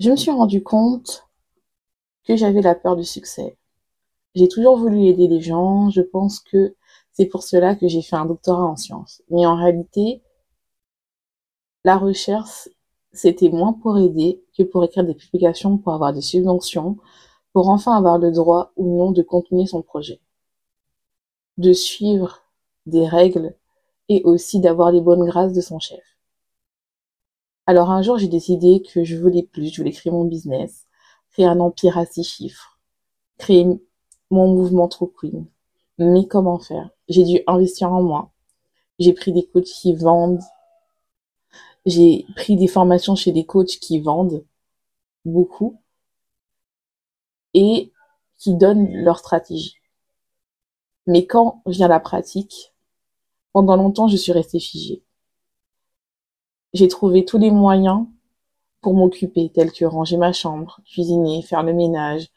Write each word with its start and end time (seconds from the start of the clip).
je 0.00 0.10
me 0.10 0.16
suis 0.16 0.30
rendu 0.30 0.62
compte 0.62 1.28
que 2.24 2.36
j'avais 2.36 2.62
la 2.62 2.74
peur 2.74 2.96
du 2.96 3.04
succès. 3.04 3.56
J'ai 4.34 4.48
toujours 4.48 4.76
voulu 4.76 5.06
aider 5.06 5.28
les 5.28 5.40
gens. 5.40 5.90
Je 5.90 6.00
pense 6.00 6.40
que 6.40 6.74
c'est 7.12 7.26
pour 7.26 7.42
cela 7.42 7.76
que 7.76 7.86
j'ai 7.88 8.02
fait 8.02 8.16
un 8.16 8.26
doctorat 8.26 8.64
en 8.64 8.76
sciences. 8.76 9.22
Mais 9.30 9.46
en 9.46 9.56
réalité, 9.56 10.22
la 11.84 11.96
recherche, 11.98 12.68
c'était 13.12 13.50
moins 13.50 13.72
pour 13.74 13.98
aider 13.98 14.42
que 14.56 14.64
pour 14.64 14.84
écrire 14.84 15.04
des 15.04 15.14
publications, 15.14 15.78
pour 15.78 15.94
avoir 15.94 16.12
des 16.12 16.20
subventions, 16.22 16.96
pour 17.52 17.68
enfin 17.68 17.96
avoir 17.96 18.18
le 18.18 18.32
droit 18.32 18.72
ou 18.76 18.98
non 18.98 19.12
de 19.12 19.22
continuer 19.22 19.66
son 19.66 19.82
projet. 19.82 20.20
De 21.56 21.72
suivre 21.72 22.42
des 22.86 23.06
règles 23.06 23.54
et 24.08 24.22
aussi 24.24 24.60
d'avoir 24.60 24.90
les 24.90 25.00
bonnes 25.00 25.24
grâces 25.24 25.52
de 25.52 25.60
son 25.60 25.78
chef. 25.78 26.02
Alors 27.66 27.90
un 27.90 28.02
jour, 28.02 28.18
j'ai 28.18 28.28
décidé 28.28 28.82
que 28.82 29.04
je 29.04 29.16
voulais 29.16 29.42
plus, 29.42 29.72
je 29.72 29.80
voulais 29.80 29.92
créer 29.92 30.12
mon 30.12 30.24
business, 30.24 30.86
créer 31.32 31.46
un 31.46 31.60
empire 31.60 31.98
à 31.98 32.06
six 32.06 32.24
chiffres, 32.24 32.78
créer 33.38 33.66
mon 34.30 34.48
mouvement 34.48 34.88
True 34.88 35.10
Queen. 35.12 35.46
Mais 35.98 36.26
comment 36.26 36.58
faire? 36.58 36.90
J'ai 37.08 37.24
dû 37.24 37.40
investir 37.46 37.92
en 37.92 38.02
moi. 38.02 38.32
J'ai 38.98 39.12
pris 39.14 39.32
des 39.32 39.46
coachs 39.46 39.64
qui 39.64 39.94
vendent. 39.94 40.42
J'ai 41.86 42.26
pris 42.36 42.56
des 42.56 42.68
formations 42.68 43.16
chez 43.16 43.32
des 43.32 43.46
coachs 43.46 43.78
qui 43.80 44.00
vendent 44.00 44.44
beaucoup 45.24 45.80
et 47.54 47.92
qui 48.36 48.54
donnent 48.54 48.92
leur 48.92 49.18
stratégie. 49.18 49.76
Mais 51.06 51.26
quand 51.26 51.62
vient 51.66 51.88
la 51.88 52.00
pratique, 52.00 52.74
pendant 53.52 53.76
longtemps, 53.76 54.08
je 54.08 54.16
suis 54.16 54.32
restée 54.32 54.60
figée. 54.60 55.03
J'ai 56.74 56.88
trouvé 56.88 57.24
tous 57.24 57.38
les 57.38 57.52
moyens 57.52 58.04
pour 58.80 58.94
m'occuper, 58.94 59.50
tels 59.50 59.72
que 59.72 59.84
ranger 59.84 60.16
ma 60.16 60.32
chambre, 60.32 60.80
cuisiner, 60.84 61.40
faire 61.42 61.62
le 61.62 61.72
ménage, 61.72 62.28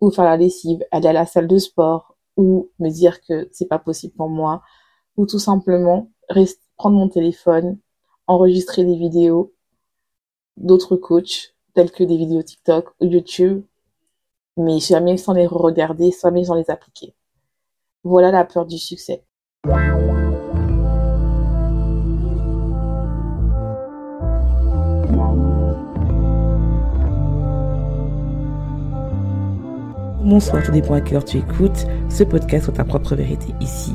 ou 0.00 0.10
faire 0.10 0.24
la 0.24 0.36
lessive, 0.38 0.82
aller 0.90 1.08
à 1.08 1.12
la 1.12 1.26
salle 1.26 1.46
de 1.46 1.58
sport, 1.58 2.16
ou 2.36 2.70
me 2.78 2.88
dire 2.88 3.20
que 3.20 3.48
c'est 3.52 3.68
pas 3.68 3.78
possible 3.78 4.14
pour 4.14 4.28
moi, 4.30 4.62
ou 5.16 5.26
tout 5.26 5.38
simplement 5.38 6.10
prendre 6.76 6.96
mon 6.96 7.08
téléphone, 7.08 7.78
enregistrer 8.26 8.84
des 8.84 8.96
vidéos 8.96 9.52
d'autres 10.56 10.96
coachs, 10.96 11.54
tels 11.74 11.92
que 11.92 12.04
des 12.04 12.16
vidéos 12.16 12.42
TikTok 12.42 12.88
ou 13.00 13.06
YouTube, 13.06 13.64
mais 14.56 14.78
jamais 14.80 15.16
sans 15.18 15.34
les 15.34 15.46
regarder, 15.46 16.10
jamais 16.22 16.44
sans 16.44 16.54
les 16.54 16.70
appliquer. 16.70 17.14
Voilà 18.02 18.30
la 18.30 18.44
peur 18.44 18.64
du 18.64 18.78
succès. 18.78 19.24
Bonsoir, 30.34 30.64
tout 30.64 30.72
dépend 30.72 30.94
à 30.94 31.00
quelle 31.00 31.24
tu 31.24 31.38
écoutes 31.38 31.86
ce 32.08 32.24
podcast 32.24 32.64
sur 32.64 32.72
ta 32.72 32.82
propre 32.82 33.14
vérité. 33.14 33.54
Ici, 33.60 33.94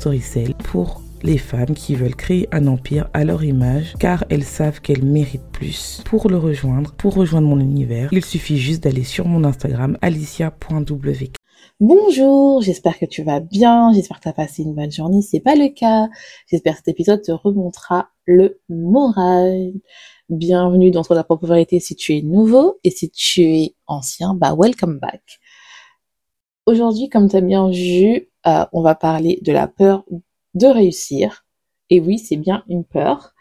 Pour 0.63 1.03
les 1.21 1.37
femmes 1.37 1.75
qui 1.75 1.93
veulent 1.93 2.15
créer 2.15 2.47
un 2.51 2.65
empire 2.65 3.07
à 3.13 3.23
leur 3.23 3.43
image 3.43 3.93
car 3.99 4.25
elles 4.31 4.43
savent 4.43 4.81
qu'elles 4.81 5.05
méritent 5.05 5.51
plus. 5.51 6.01
Pour 6.05 6.27
le 6.27 6.37
rejoindre, 6.37 6.91
pour 6.93 7.13
rejoindre 7.13 7.47
mon 7.47 7.59
univers, 7.59 8.09
il 8.11 8.25
suffit 8.25 8.57
juste 8.57 8.81
d'aller 8.83 9.03
sur 9.03 9.27
mon 9.27 9.43
Instagram 9.43 9.99
alicia.wk. 10.01 11.35
Bonjour, 11.79 12.63
j'espère 12.63 12.97
que 12.97 13.05
tu 13.05 13.21
vas 13.21 13.39
bien, 13.41 13.93
j'espère 13.93 14.17
que 14.17 14.23
tu 14.23 14.29
as 14.29 14.33
passé 14.33 14.63
une 14.63 14.73
bonne 14.73 14.91
journée, 14.91 15.21
c'est 15.21 15.39
pas 15.39 15.55
le 15.55 15.71
cas. 15.71 16.09
J'espère 16.47 16.73
que 16.73 16.79
cet 16.79 16.87
épisode 16.87 17.21
te 17.21 17.31
remontera 17.31 18.09
le 18.25 18.59
moral. 18.69 19.71
Bienvenue 20.29 20.89
dans 20.89 21.03
ta 21.03 21.23
propre 21.23 21.45
vérité 21.45 21.79
si 21.79 21.95
tu 21.95 22.17
es 22.17 22.23
nouveau 22.23 22.79
et 22.83 22.89
si 22.89 23.11
tu 23.11 23.41
es 23.41 23.75
ancien, 23.85 24.33
bah 24.33 24.55
welcome 24.57 24.97
back. 24.97 25.21
Aujourd'hui, 26.65 27.07
comme 27.09 27.29
tu 27.29 27.35
as 27.35 27.41
bien 27.41 27.69
vu, 27.69 28.30
euh, 28.47 28.65
on 28.73 28.81
va 28.81 28.95
parler 28.95 29.39
de 29.43 29.51
la 29.51 29.67
peur 29.67 30.05
de 30.53 30.67
réussir. 30.67 31.45
Et 31.89 31.99
oui, 31.99 32.19
c'est 32.19 32.37
bien 32.37 32.63
une 32.67 32.83
peur. 32.83 33.33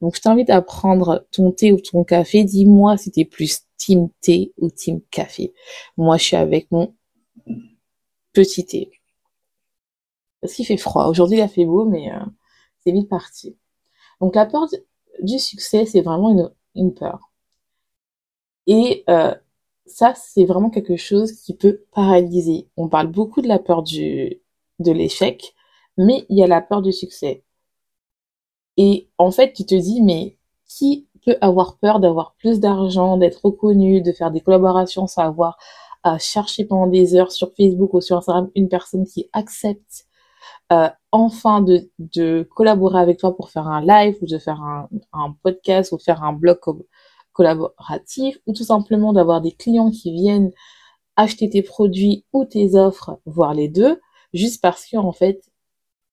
Donc, 0.00 0.16
je 0.16 0.20
t'invite 0.20 0.50
à 0.50 0.62
prendre 0.62 1.26
ton 1.32 1.52
thé 1.52 1.72
ou 1.72 1.80
ton 1.80 2.04
café. 2.04 2.44
Dis-moi 2.44 2.96
si 2.96 3.10
tu 3.10 3.20
es 3.20 3.24
plus 3.24 3.66
team 3.76 4.08
thé 4.20 4.52
ou 4.58 4.70
team 4.70 5.00
café. 5.10 5.52
Moi, 5.96 6.16
je 6.18 6.24
suis 6.24 6.36
avec 6.36 6.70
mon 6.70 6.94
petit 8.32 8.64
thé. 8.66 8.90
Parce 10.40 10.54
qu'il 10.54 10.66
fait 10.66 10.76
froid. 10.76 11.06
Aujourd'hui, 11.08 11.38
il 11.38 11.42
a 11.42 11.48
fait 11.48 11.64
beau, 11.64 11.86
mais 11.86 12.12
euh, 12.12 12.20
c'est 12.84 12.92
vite 12.92 13.08
parti. 13.08 13.56
Donc, 14.20 14.34
la 14.34 14.46
peur 14.46 14.66
du 15.22 15.38
succès, 15.38 15.86
c'est 15.86 16.02
vraiment 16.02 16.52
une, 16.74 16.94
peur. 16.94 17.32
Et 18.66 19.04
euh, 19.08 19.34
ça, 19.86 20.14
c'est 20.14 20.44
vraiment 20.44 20.70
quelque 20.70 20.96
chose 20.96 21.32
qui 21.32 21.54
peut 21.54 21.84
paralyser. 21.92 22.68
On 22.76 22.88
parle 22.88 23.08
beaucoup 23.08 23.40
de 23.40 23.48
la 23.48 23.58
peur 23.58 23.82
du, 23.82 24.40
de 24.78 24.92
l'échec, 24.92 25.54
mais 25.96 26.26
il 26.28 26.38
y 26.38 26.42
a 26.42 26.46
la 26.46 26.60
peur 26.60 26.82
du 26.82 26.92
succès. 26.92 27.44
Et 28.76 29.08
en 29.18 29.30
fait, 29.30 29.52
tu 29.52 29.64
te 29.64 29.74
dis, 29.74 30.02
mais 30.02 30.36
qui 30.66 31.08
peut 31.24 31.36
avoir 31.40 31.78
peur 31.78 32.00
d'avoir 32.00 32.34
plus 32.38 32.60
d'argent, 32.60 33.16
d'être 33.16 33.44
reconnu, 33.44 34.00
de 34.02 34.12
faire 34.12 34.30
des 34.30 34.40
collaborations 34.40 35.06
sans 35.06 35.22
avoir 35.22 35.58
à 36.02 36.18
chercher 36.18 36.64
pendant 36.64 36.86
des 36.86 37.16
heures 37.16 37.32
sur 37.32 37.52
Facebook 37.56 37.94
ou 37.94 38.00
sur 38.00 38.18
Instagram 38.18 38.50
une 38.54 38.68
personne 38.68 39.06
qui 39.06 39.28
accepte 39.32 40.06
euh, 40.72 40.88
enfin 41.12 41.62
de, 41.62 42.48
collaborer 42.54 43.00
avec 43.00 43.18
toi 43.18 43.36
pour 43.36 43.50
faire 43.50 43.66
un 43.66 43.80
live 43.80 44.16
ou 44.22 44.26
de 44.26 44.38
faire 44.38 44.60
un, 44.60 44.88
un 45.12 45.34
podcast 45.42 45.92
ou 45.92 45.98
faire 45.98 46.22
un 46.22 46.32
blog 46.32 46.58
collaboratif 47.32 48.38
ou 48.46 48.52
tout 48.52 48.64
simplement 48.64 49.12
d'avoir 49.12 49.40
des 49.40 49.52
clients 49.52 49.90
qui 49.90 50.12
viennent 50.12 50.52
acheter 51.16 51.48
tes 51.50 51.62
produits 51.62 52.24
ou 52.32 52.44
tes 52.44 52.76
offres, 52.76 53.18
voire 53.26 53.54
les 53.54 53.68
deux, 53.68 54.00
juste 54.36 54.62
parce 54.62 54.86
que 54.86 54.96
en 54.96 55.12
fait, 55.12 55.42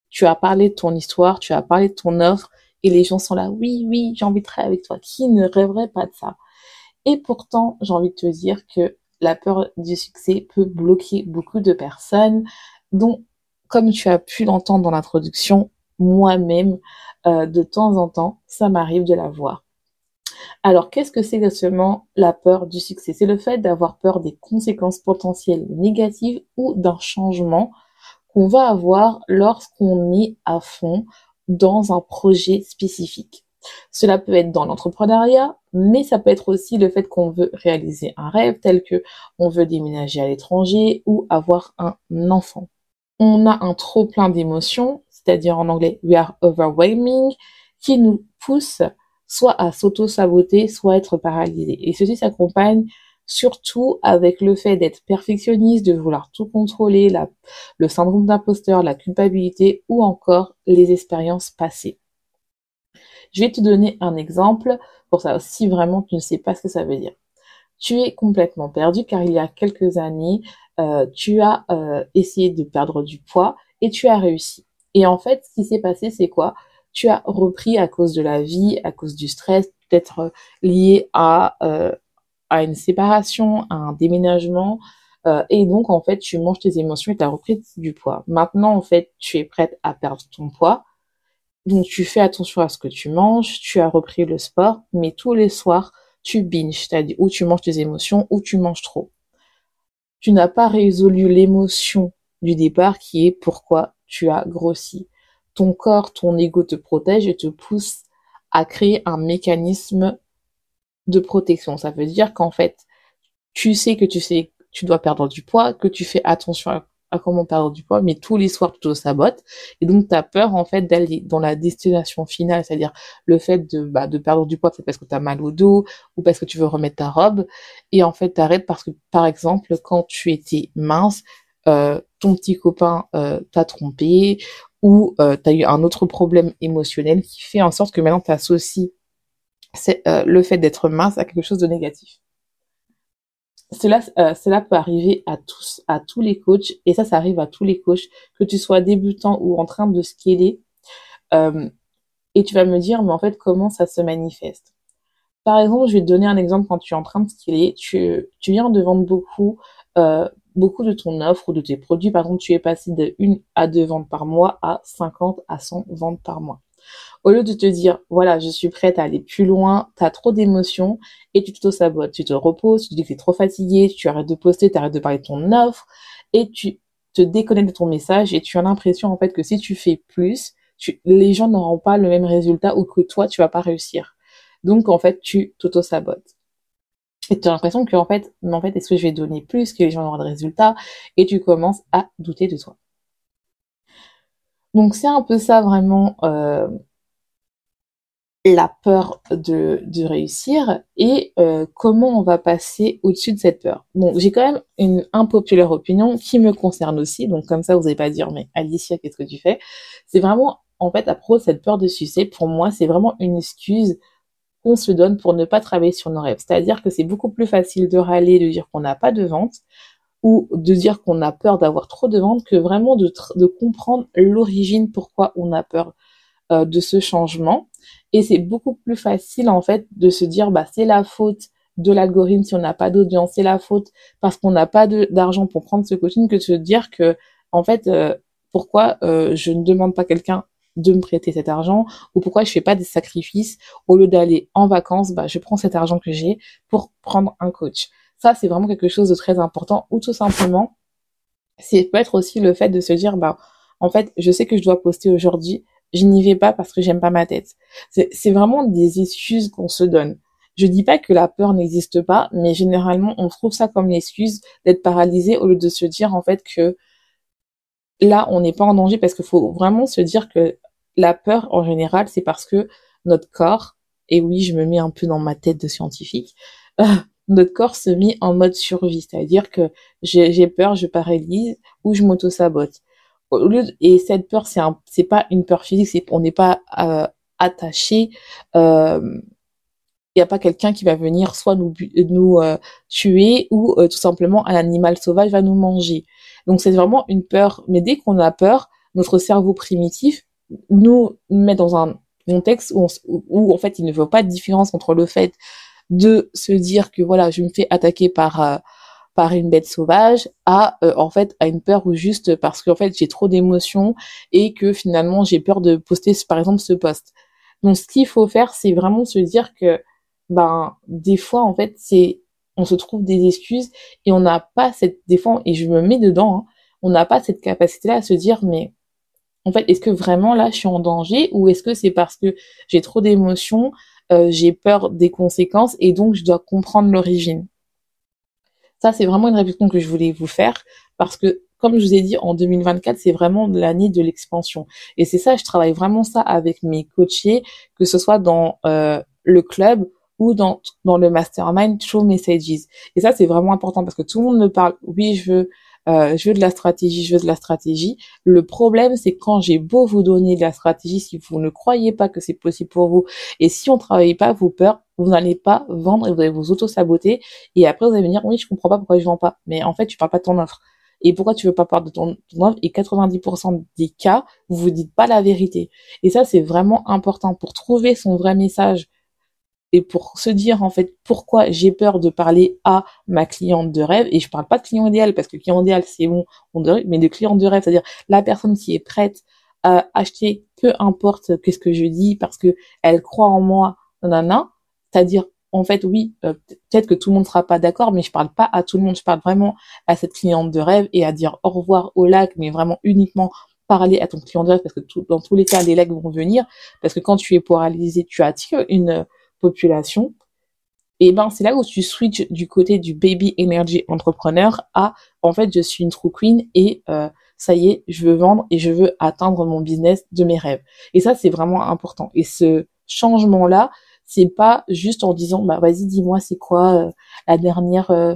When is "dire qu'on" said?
218.50-218.80, 220.74-221.22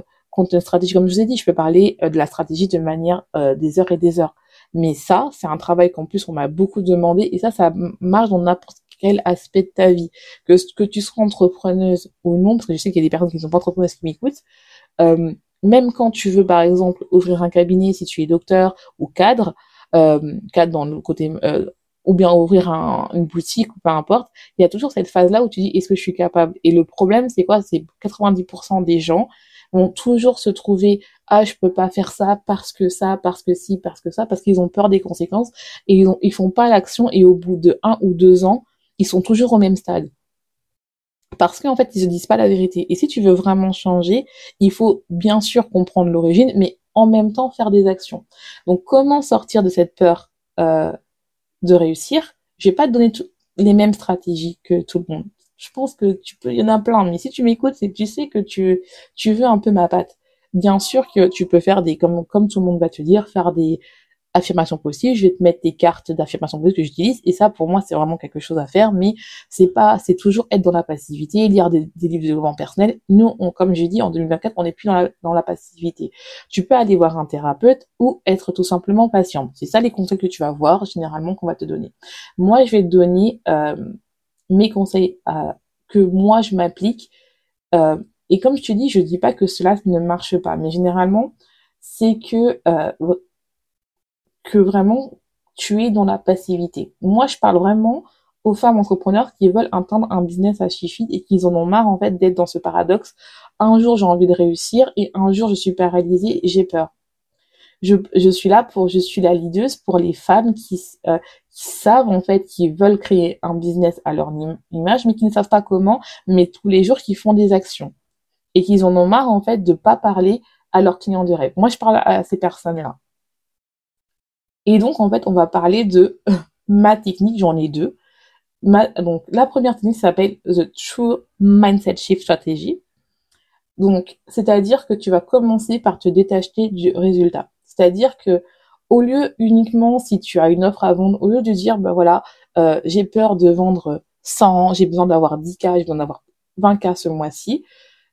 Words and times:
stratégie. 0.60 0.94
Comme 0.94 1.08
je 1.08 1.14
vous 1.14 1.20
ai 1.20 1.26
dit 1.26 1.36
je 1.36 1.44
peux 1.44 1.54
parler 1.54 1.98
euh, 2.02 2.08
de 2.08 2.16
la 2.16 2.26
stratégie 2.26 2.68
de 2.68 2.78
manière 2.78 3.24
des 3.34 3.80
heures 3.80 3.92
et 3.92 3.98
des 3.98 4.20
heures. 4.20 4.34
Mais 4.72 4.94
ça 4.94 5.28
c'est 5.32 5.46
un 5.46 5.58
travail 5.58 5.90
qu'en 5.90 6.06
plus 6.06 6.26
on 6.28 6.32
m'a 6.32 6.48
beaucoup 6.48 6.80
demandé 6.80 7.28
et 7.32 7.38
ça 7.38 7.50
ça 7.50 7.72
marche 8.00 8.30
dans 8.30 8.38
n'importe 8.38 8.78
quel 8.98 9.22
aspect 9.24 9.62
de 9.62 9.70
ta 9.74 9.92
vie, 9.92 10.10
que, 10.44 10.54
que 10.74 10.84
tu 10.84 11.00
sois 11.00 11.24
entrepreneuse 11.24 12.12
ou 12.24 12.36
non, 12.36 12.56
parce 12.56 12.66
que 12.66 12.74
je 12.74 12.78
sais 12.78 12.90
qu'il 12.92 13.02
y 13.02 13.04
a 13.04 13.06
des 13.06 13.10
personnes 13.10 13.30
qui 13.30 13.36
ne 13.36 13.42
sont 13.42 13.50
pas 13.50 13.58
entrepreneuses 13.58 13.94
qui 13.94 14.04
m'écoutent, 14.04 14.42
euh, 15.00 15.32
même 15.62 15.92
quand 15.92 16.10
tu 16.10 16.30
veux 16.30 16.46
par 16.46 16.60
exemple 16.60 17.04
ouvrir 17.10 17.42
un 17.42 17.50
cabinet 17.50 17.92
si 17.92 18.04
tu 18.04 18.22
es 18.22 18.26
docteur 18.26 18.74
ou 18.98 19.06
cadre, 19.06 19.54
euh, 19.94 20.38
cadre 20.52 20.72
dans 20.72 20.84
le 20.84 21.00
côté 21.00 21.32
euh, 21.42 21.66
ou 22.04 22.14
bien 22.14 22.32
ouvrir 22.32 22.70
un, 22.70 23.08
une 23.12 23.26
boutique 23.26 23.74
ou 23.76 23.80
peu 23.82 23.90
importe, 23.90 24.30
il 24.56 24.62
y 24.62 24.64
a 24.64 24.68
toujours 24.68 24.92
cette 24.92 25.08
phase 25.08 25.30
là 25.30 25.42
où 25.42 25.48
tu 25.48 25.60
dis 25.60 25.70
est-ce 25.74 25.88
que 25.88 25.96
je 25.96 26.00
suis 26.00 26.14
capable? 26.14 26.54
Et 26.64 26.70
le 26.72 26.84
problème 26.84 27.28
c'est 27.28 27.44
quoi? 27.44 27.62
C'est 27.62 27.84
90% 28.02 28.84
des 28.84 29.00
gens 29.00 29.28
vont 29.72 29.88
toujours 29.90 30.38
se 30.38 30.50
trouver 30.50 31.00
ah 31.26 31.44
je 31.44 31.54
peux 31.60 31.72
pas 31.72 31.90
faire 31.90 32.10
ça 32.10 32.40
parce 32.46 32.72
que 32.72 32.88
ça 32.88 33.18
parce 33.22 33.42
que 33.42 33.54
si 33.54 33.78
parce 33.78 34.00
que 34.00 34.10
ça 34.10 34.26
parce 34.26 34.40
qu'ils 34.40 34.60
ont 34.60 34.68
peur 34.68 34.88
des 34.88 35.00
conséquences 35.00 35.50
et 35.86 35.96
ils 35.96 36.06
ont, 36.06 36.18
ils 36.22 36.32
font 36.32 36.50
pas 36.50 36.68
l'action 36.68 37.10
et 37.10 37.24
au 37.24 37.34
bout 37.34 37.56
de 37.56 37.78
un 37.82 37.98
ou 38.00 38.14
deux 38.14 38.44
ans 38.44 38.64
ils 38.98 39.06
sont 39.06 39.22
toujours 39.22 39.52
au 39.52 39.58
même 39.58 39.76
stade. 39.76 40.10
Parce 41.38 41.60
qu'en 41.60 41.76
fait, 41.76 41.90
ils 41.94 42.02
se 42.02 42.06
disent 42.06 42.26
pas 42.26 42.36
la 42.36 42.48
vérité. 42.48 42.86
Et 42.90 42.94
si 42.94 43.06
tu 43.06 43.20
veux 43.20 43.32
vraiment 43.32 43.72
changer, 43.72 44.26
il 44.60 44.72
faut 44.72 45.04
bien 45.10 45.40
sûr 45.40 45.70
comprendre 45.70 46.10
l'origine, 46.10 46.52
mais 46.56 46.78
en 46.94 47.06
même 47.06 47.32
temps 47.32 47.50
faire 47.50 47.70
des 47.70 47.86
actions. 47.86 48.26
Donc, 48.66 48.82
comment 48.84 49.22
sortir 49.22 49.62
de 49.62 49.68
cette 49.68 49.94
peur 49.94 50.30
euh, 50.58 50.92
de 51.62 51.74
réussir? 51.74 52.34
Je 52.58 52.70
vais 52.70 52.74
pas 52.74 52.86
te 52.88 52.92
donner 52.92 53.12
les 53.56 53.74
mêmes 53.74 53.92
stratégies 53.92 54.58
que 54.64 54.82
tout 54.82 55.04
le 55.06 55.14
monde. 55.14 55.26
Je 55.56 55.68
pense 55.72 55.94
que 55.94 56.12
tu 56.12 56.36
peux, 56.36 56.52
il 56.52 56.58
y 56.58 56.62
en 56.62 56.68
a 56.68 56.78
plein. 56.78 57.04
Mais 57.04 57.18
si 57.18 57.30
tu 57.30 57.42
m'écoutes, 57.42 57.74
c'est 57.74 57.88
que 57.90 57.96
tu 57.96 58.06
sais 58.06 58.28
que 58.28 58.38
tu 58.38 58.82
tu 59.14 59.32
veux 59.32 59.44
un 59.44 59.58
peu 59.58 59.70
ma 59.72 59.88
patte. 59.88 60.16
Bien 60.54 60.78
sûr 60.78 61.06
que 61.12 61.28
tu 61.28 61.46
peux 61.46 61.60
faire 61.60 61.82
des 61.82 61.98
comme 61.98 62.24
comme 62.26 62.48
tout 62.48 62.60
le 62.60 62.66
monde 62.66 62.80
va 62.80 62.88
te 62.88 63.02
dire, 63.02 63.28
faire 63.28 63.52
des 63.52 63.80
affirmation 64.34 64.78
possible, 64.78 65.14
je 65.14 65.26
vais 65.26 65.34
te 65.34 65.42
mettre 65.42 65.60
des 65.62 65.74
cartes 65.74 66.12
d'affirmation 66.12 66.58
possible 66.58 66.76
que 66.76 66.82
j'utilise 66.82 67.20
et 67.24 67.32
ça 67.32 67.50
pour 67.50 67.68
moi 67.68 67.80
c'est 67.80 67.94
vraiment 67.94 68.16
quelque 68.16 68.40
chose 68.40 68.58
à 68.58 68.66
faire 68.66 68.92
mais 68.92 69.14
c'est 69.48 69.68
pas 69.68 69.98
c'est 69.98 70.14
toujours 70.16 70.46
être 70.50 70.62
dans 70.62 70.70
la 70.70 70.82
passivité, 70.82 71.48
lire 71.48 71.70
des, 71.70 71.90
livres 71.96 72.22
de 72.22 72.26
développement 72.26 72.54
personnel. 72.54 73.00
Nous 73.08 73.34
on, 73.38 73.50
comme 73.50 73.74
j'ai 73.74 73.88
dit 73.88 74.02
en 74.02 74.10
2024, 74.10 74.54
on 74.56 74.64
n'est 74.64 74.72
plus 74.72 74.86
dans 74.86 74.94
la, 74.94 75.10
dans 75.22 75.32
la 75.32 75.42
passivité. 75.42 76.10
Tu 76.48 76.64
peux 76.64 76.74
aller 76.74 76.96
voir 76.96 77.18
un 77.18 77.26
thérapeute 77.26 77.88
ou 77.98 78.22
être 78.26 78.52
tout 78.52 78.64
simplement 78.64 79.08
patient. 79.08 79.50
C'est 79.54 79.66
ça 79.66 79.80
les 79.80 79.90
conseils 79.90 80.18
que 80.18 80.26
tu 80.26 80.42
vas 80.42 80.52
voir 80.52 80.84
généralement 80.84 81.34
qu'on 81.34 81.46
va 81.46 81.54
te 81.54 81.64
donner. 81.64 81.92
Moi 82.36 82.64
je 82.64 82.72
vais 82.72 82.82
te 82.82 82.88
donner 82.88 83.40
euh, 83.48 83.76
mes 84.50 84.70
conseils 84.70 85.18
euh, 85.28 85.52
que 85.88 85.98
moi 85.98 86.42
je 86.42 86.54
m'applique 86.54 87.10
euh, 87.74 87.96
et 88.30 88.40
comme 88.40 88.56
je 88.56 88.62
te 88.62 88.72
dis, 88.72 88.90
je 88.90 89.00
dis 89.00 89.18
pas 89.18 89.32
que 89.32 89.46
cela 89.46 89.76
ne 89.86 90.00
marche 90.00 90.36
pas, 90.38 90.56
mais 90.56 90.70
généralement 90.70 91.34
c'est 91.80 92.18
que 92.18 92.60
que 94.48 94.58
vraiment 94.58 95.18
tu 95.56 95.82
es 95.84 95.90
dans 95.90 96.04
la 96.04 96.18
passivité. 96.18 96.94
Moi, 97.00 97.26
je 97.26 97.36
parle 97.38 97.58
vraiment 97.58 98.04
aux 98.44 98.54
femmes 98.54 98.78
entrepreneurs 98.78 99.32
qui 99.36 99.48
veulent 99.48 99.68
atteindre 99.72 100.06
un 100.10 100.22
business 100.22 100.60
à 100.60 100.68
chiffre 100.68 101.02
et 101.10 101.22
qui 101.22 101.44
en 101.44 101.54
ont 101.54 101.66
marre 101.66 101.88
en 101.88 101.98
fait 101.98 102.12
d'être 102.12 102.36
dans 102.36 102.46
ce 102.46 102.58
paradoxe. 102.58 103.14
Un 103.58 103.78
jour 103.78 103.96
j'ai 103.96 104.04
envie 104.04 104.26
de 104.26 104.32
réussir 104.32 104.90
et 104.96 105.10
un 105.14 105.32
jour 105.32 105.48
je 105.48 105.54
suis 105.54 105.72
paralysée 105.72 106.40
et 106.44 106.48
j'ai 106.48 106.64
peur. 106.64 106.88
Je, 107.82 107.96
je, 108.14 108.30
suis 108.30 108.48
là 108.48 108.64
pour, 108.64 108.88
je 108.88 108.98
suis 108.98 109.20
la 109.20 109.34
leaduse 109.34 109.76
pour 109.76 109.98
les 109.98 110.12
femmes 110.12 110.54
qui, 110.54 110.80
euh, 111.06 111.18
savent 111.50 112.08
en 112.08 112.20
fait, 112.20 112.44
qui 112.44 112.70
veulent 112.70 112.98
créer 112.98 113.38
un 113.42 113.54
business 113.54 114.00
à 114.04 114.12
leur 114.12 114.32
image, 114.72 115.06
mais 115.06 115.14
qui 115.14 115.24
ne 115.24 115.30
savent 115.30 115.48
pas 115.48 115.62
comment, 115.62 116.00
mais 116.26 116.46
tous 116.46 116.68
les 116.68 116.84
jours 116.84 116.98
qui 116.98 117.14
font 117.14 117.34
des 117.34 117.52
actions 117.52 117.94
et 118.54 118.62
qui 118.62 118.82
en 118.82 118.96
ont 118.96 119.06
marre 119.06 119.30
en 119.30 119.40
fait 119.40 119.58
de 119.58 119.74
pas 119.74 119.96
parler 119.96 120.40
à 120.72 120.82
leurs 120.82 120.98
clients 120.98 121.24
de 121.24 121.32
rêve. 121.32 121.52
Moi, 121.56 121.68
je 121.68 121.76
parle 121.76 122.00
à 122.04 122.24
ces 122.24 122.36
personnes-là. 122.36 122.96
Et 124.70 124.78
donc, 124.78 125.00
en 125.00 125.08
fait, 125.08 125.26
on 125.26 125.32
va 125.32 125.46
parler 125.46 125.86
de 125.86 126.20
ma 126.68 126.94
technique, 126.94 127.38
j'en 127.38 127.56
ai 127.56 127.68
deux. 127.68 127.96
donc, 128.62 129.24
la 129.28 129.46
première 129.46 129.74
technique 129.76 129.96
s'appelle 129.96 130.36
The 130.44 130.70
True 130.72 131.24
Mindset 131.40 131.96
Shift 131.96 132.20
Strategy. 132.20 132.82
Donc, 133.78 134.18
c'est-à-dire 134.26 134.86
que 134.86 134.92
tu 134.92 135.08
vas 135.08 135.22
commencer 135.22 135.78
par 135.78 135.98
te 135.98 136.10
détacher 136.10 136.68
du 136.68 136.92
résultat. 136.94 137.48
C'est-à-dire 137.64 138.18
que, 138.18 138.44
au 138.90 139.00
lieu 139.00 139.34
uniquement, 139.38 139.98
si 139.98 140.20
tu 140.20 140.38
as 140.38 140.50
une 140.50 140.64
offre 140.64 140.84
à 140.84 140.92
vendre, 140.92 141.16
au 141.22 141.30
lieu 141.30 141.40
de 141.40 141.52
dire, 141.52 141.78
ben 141.78 141.94
voilà, 141.94 142.22
euh, 142.58 142.82
j'ai 142.84 143.04
peur 143.04 143.36
de 143.36 143.48
vendre 143.48 144.02
100, 144.22 144.74
j'ai 144.74 144.84
besoin 144.84 145.06
d'avoir 145.06 145.38
10K, 145.40 145.78
j'ai 145.78 145.84
besoin 145.84 145.96
d'avoir 145.96 146.24
20K 146.60 146.94
ce 146.94 147.08
mois-ci, 147.08 147.64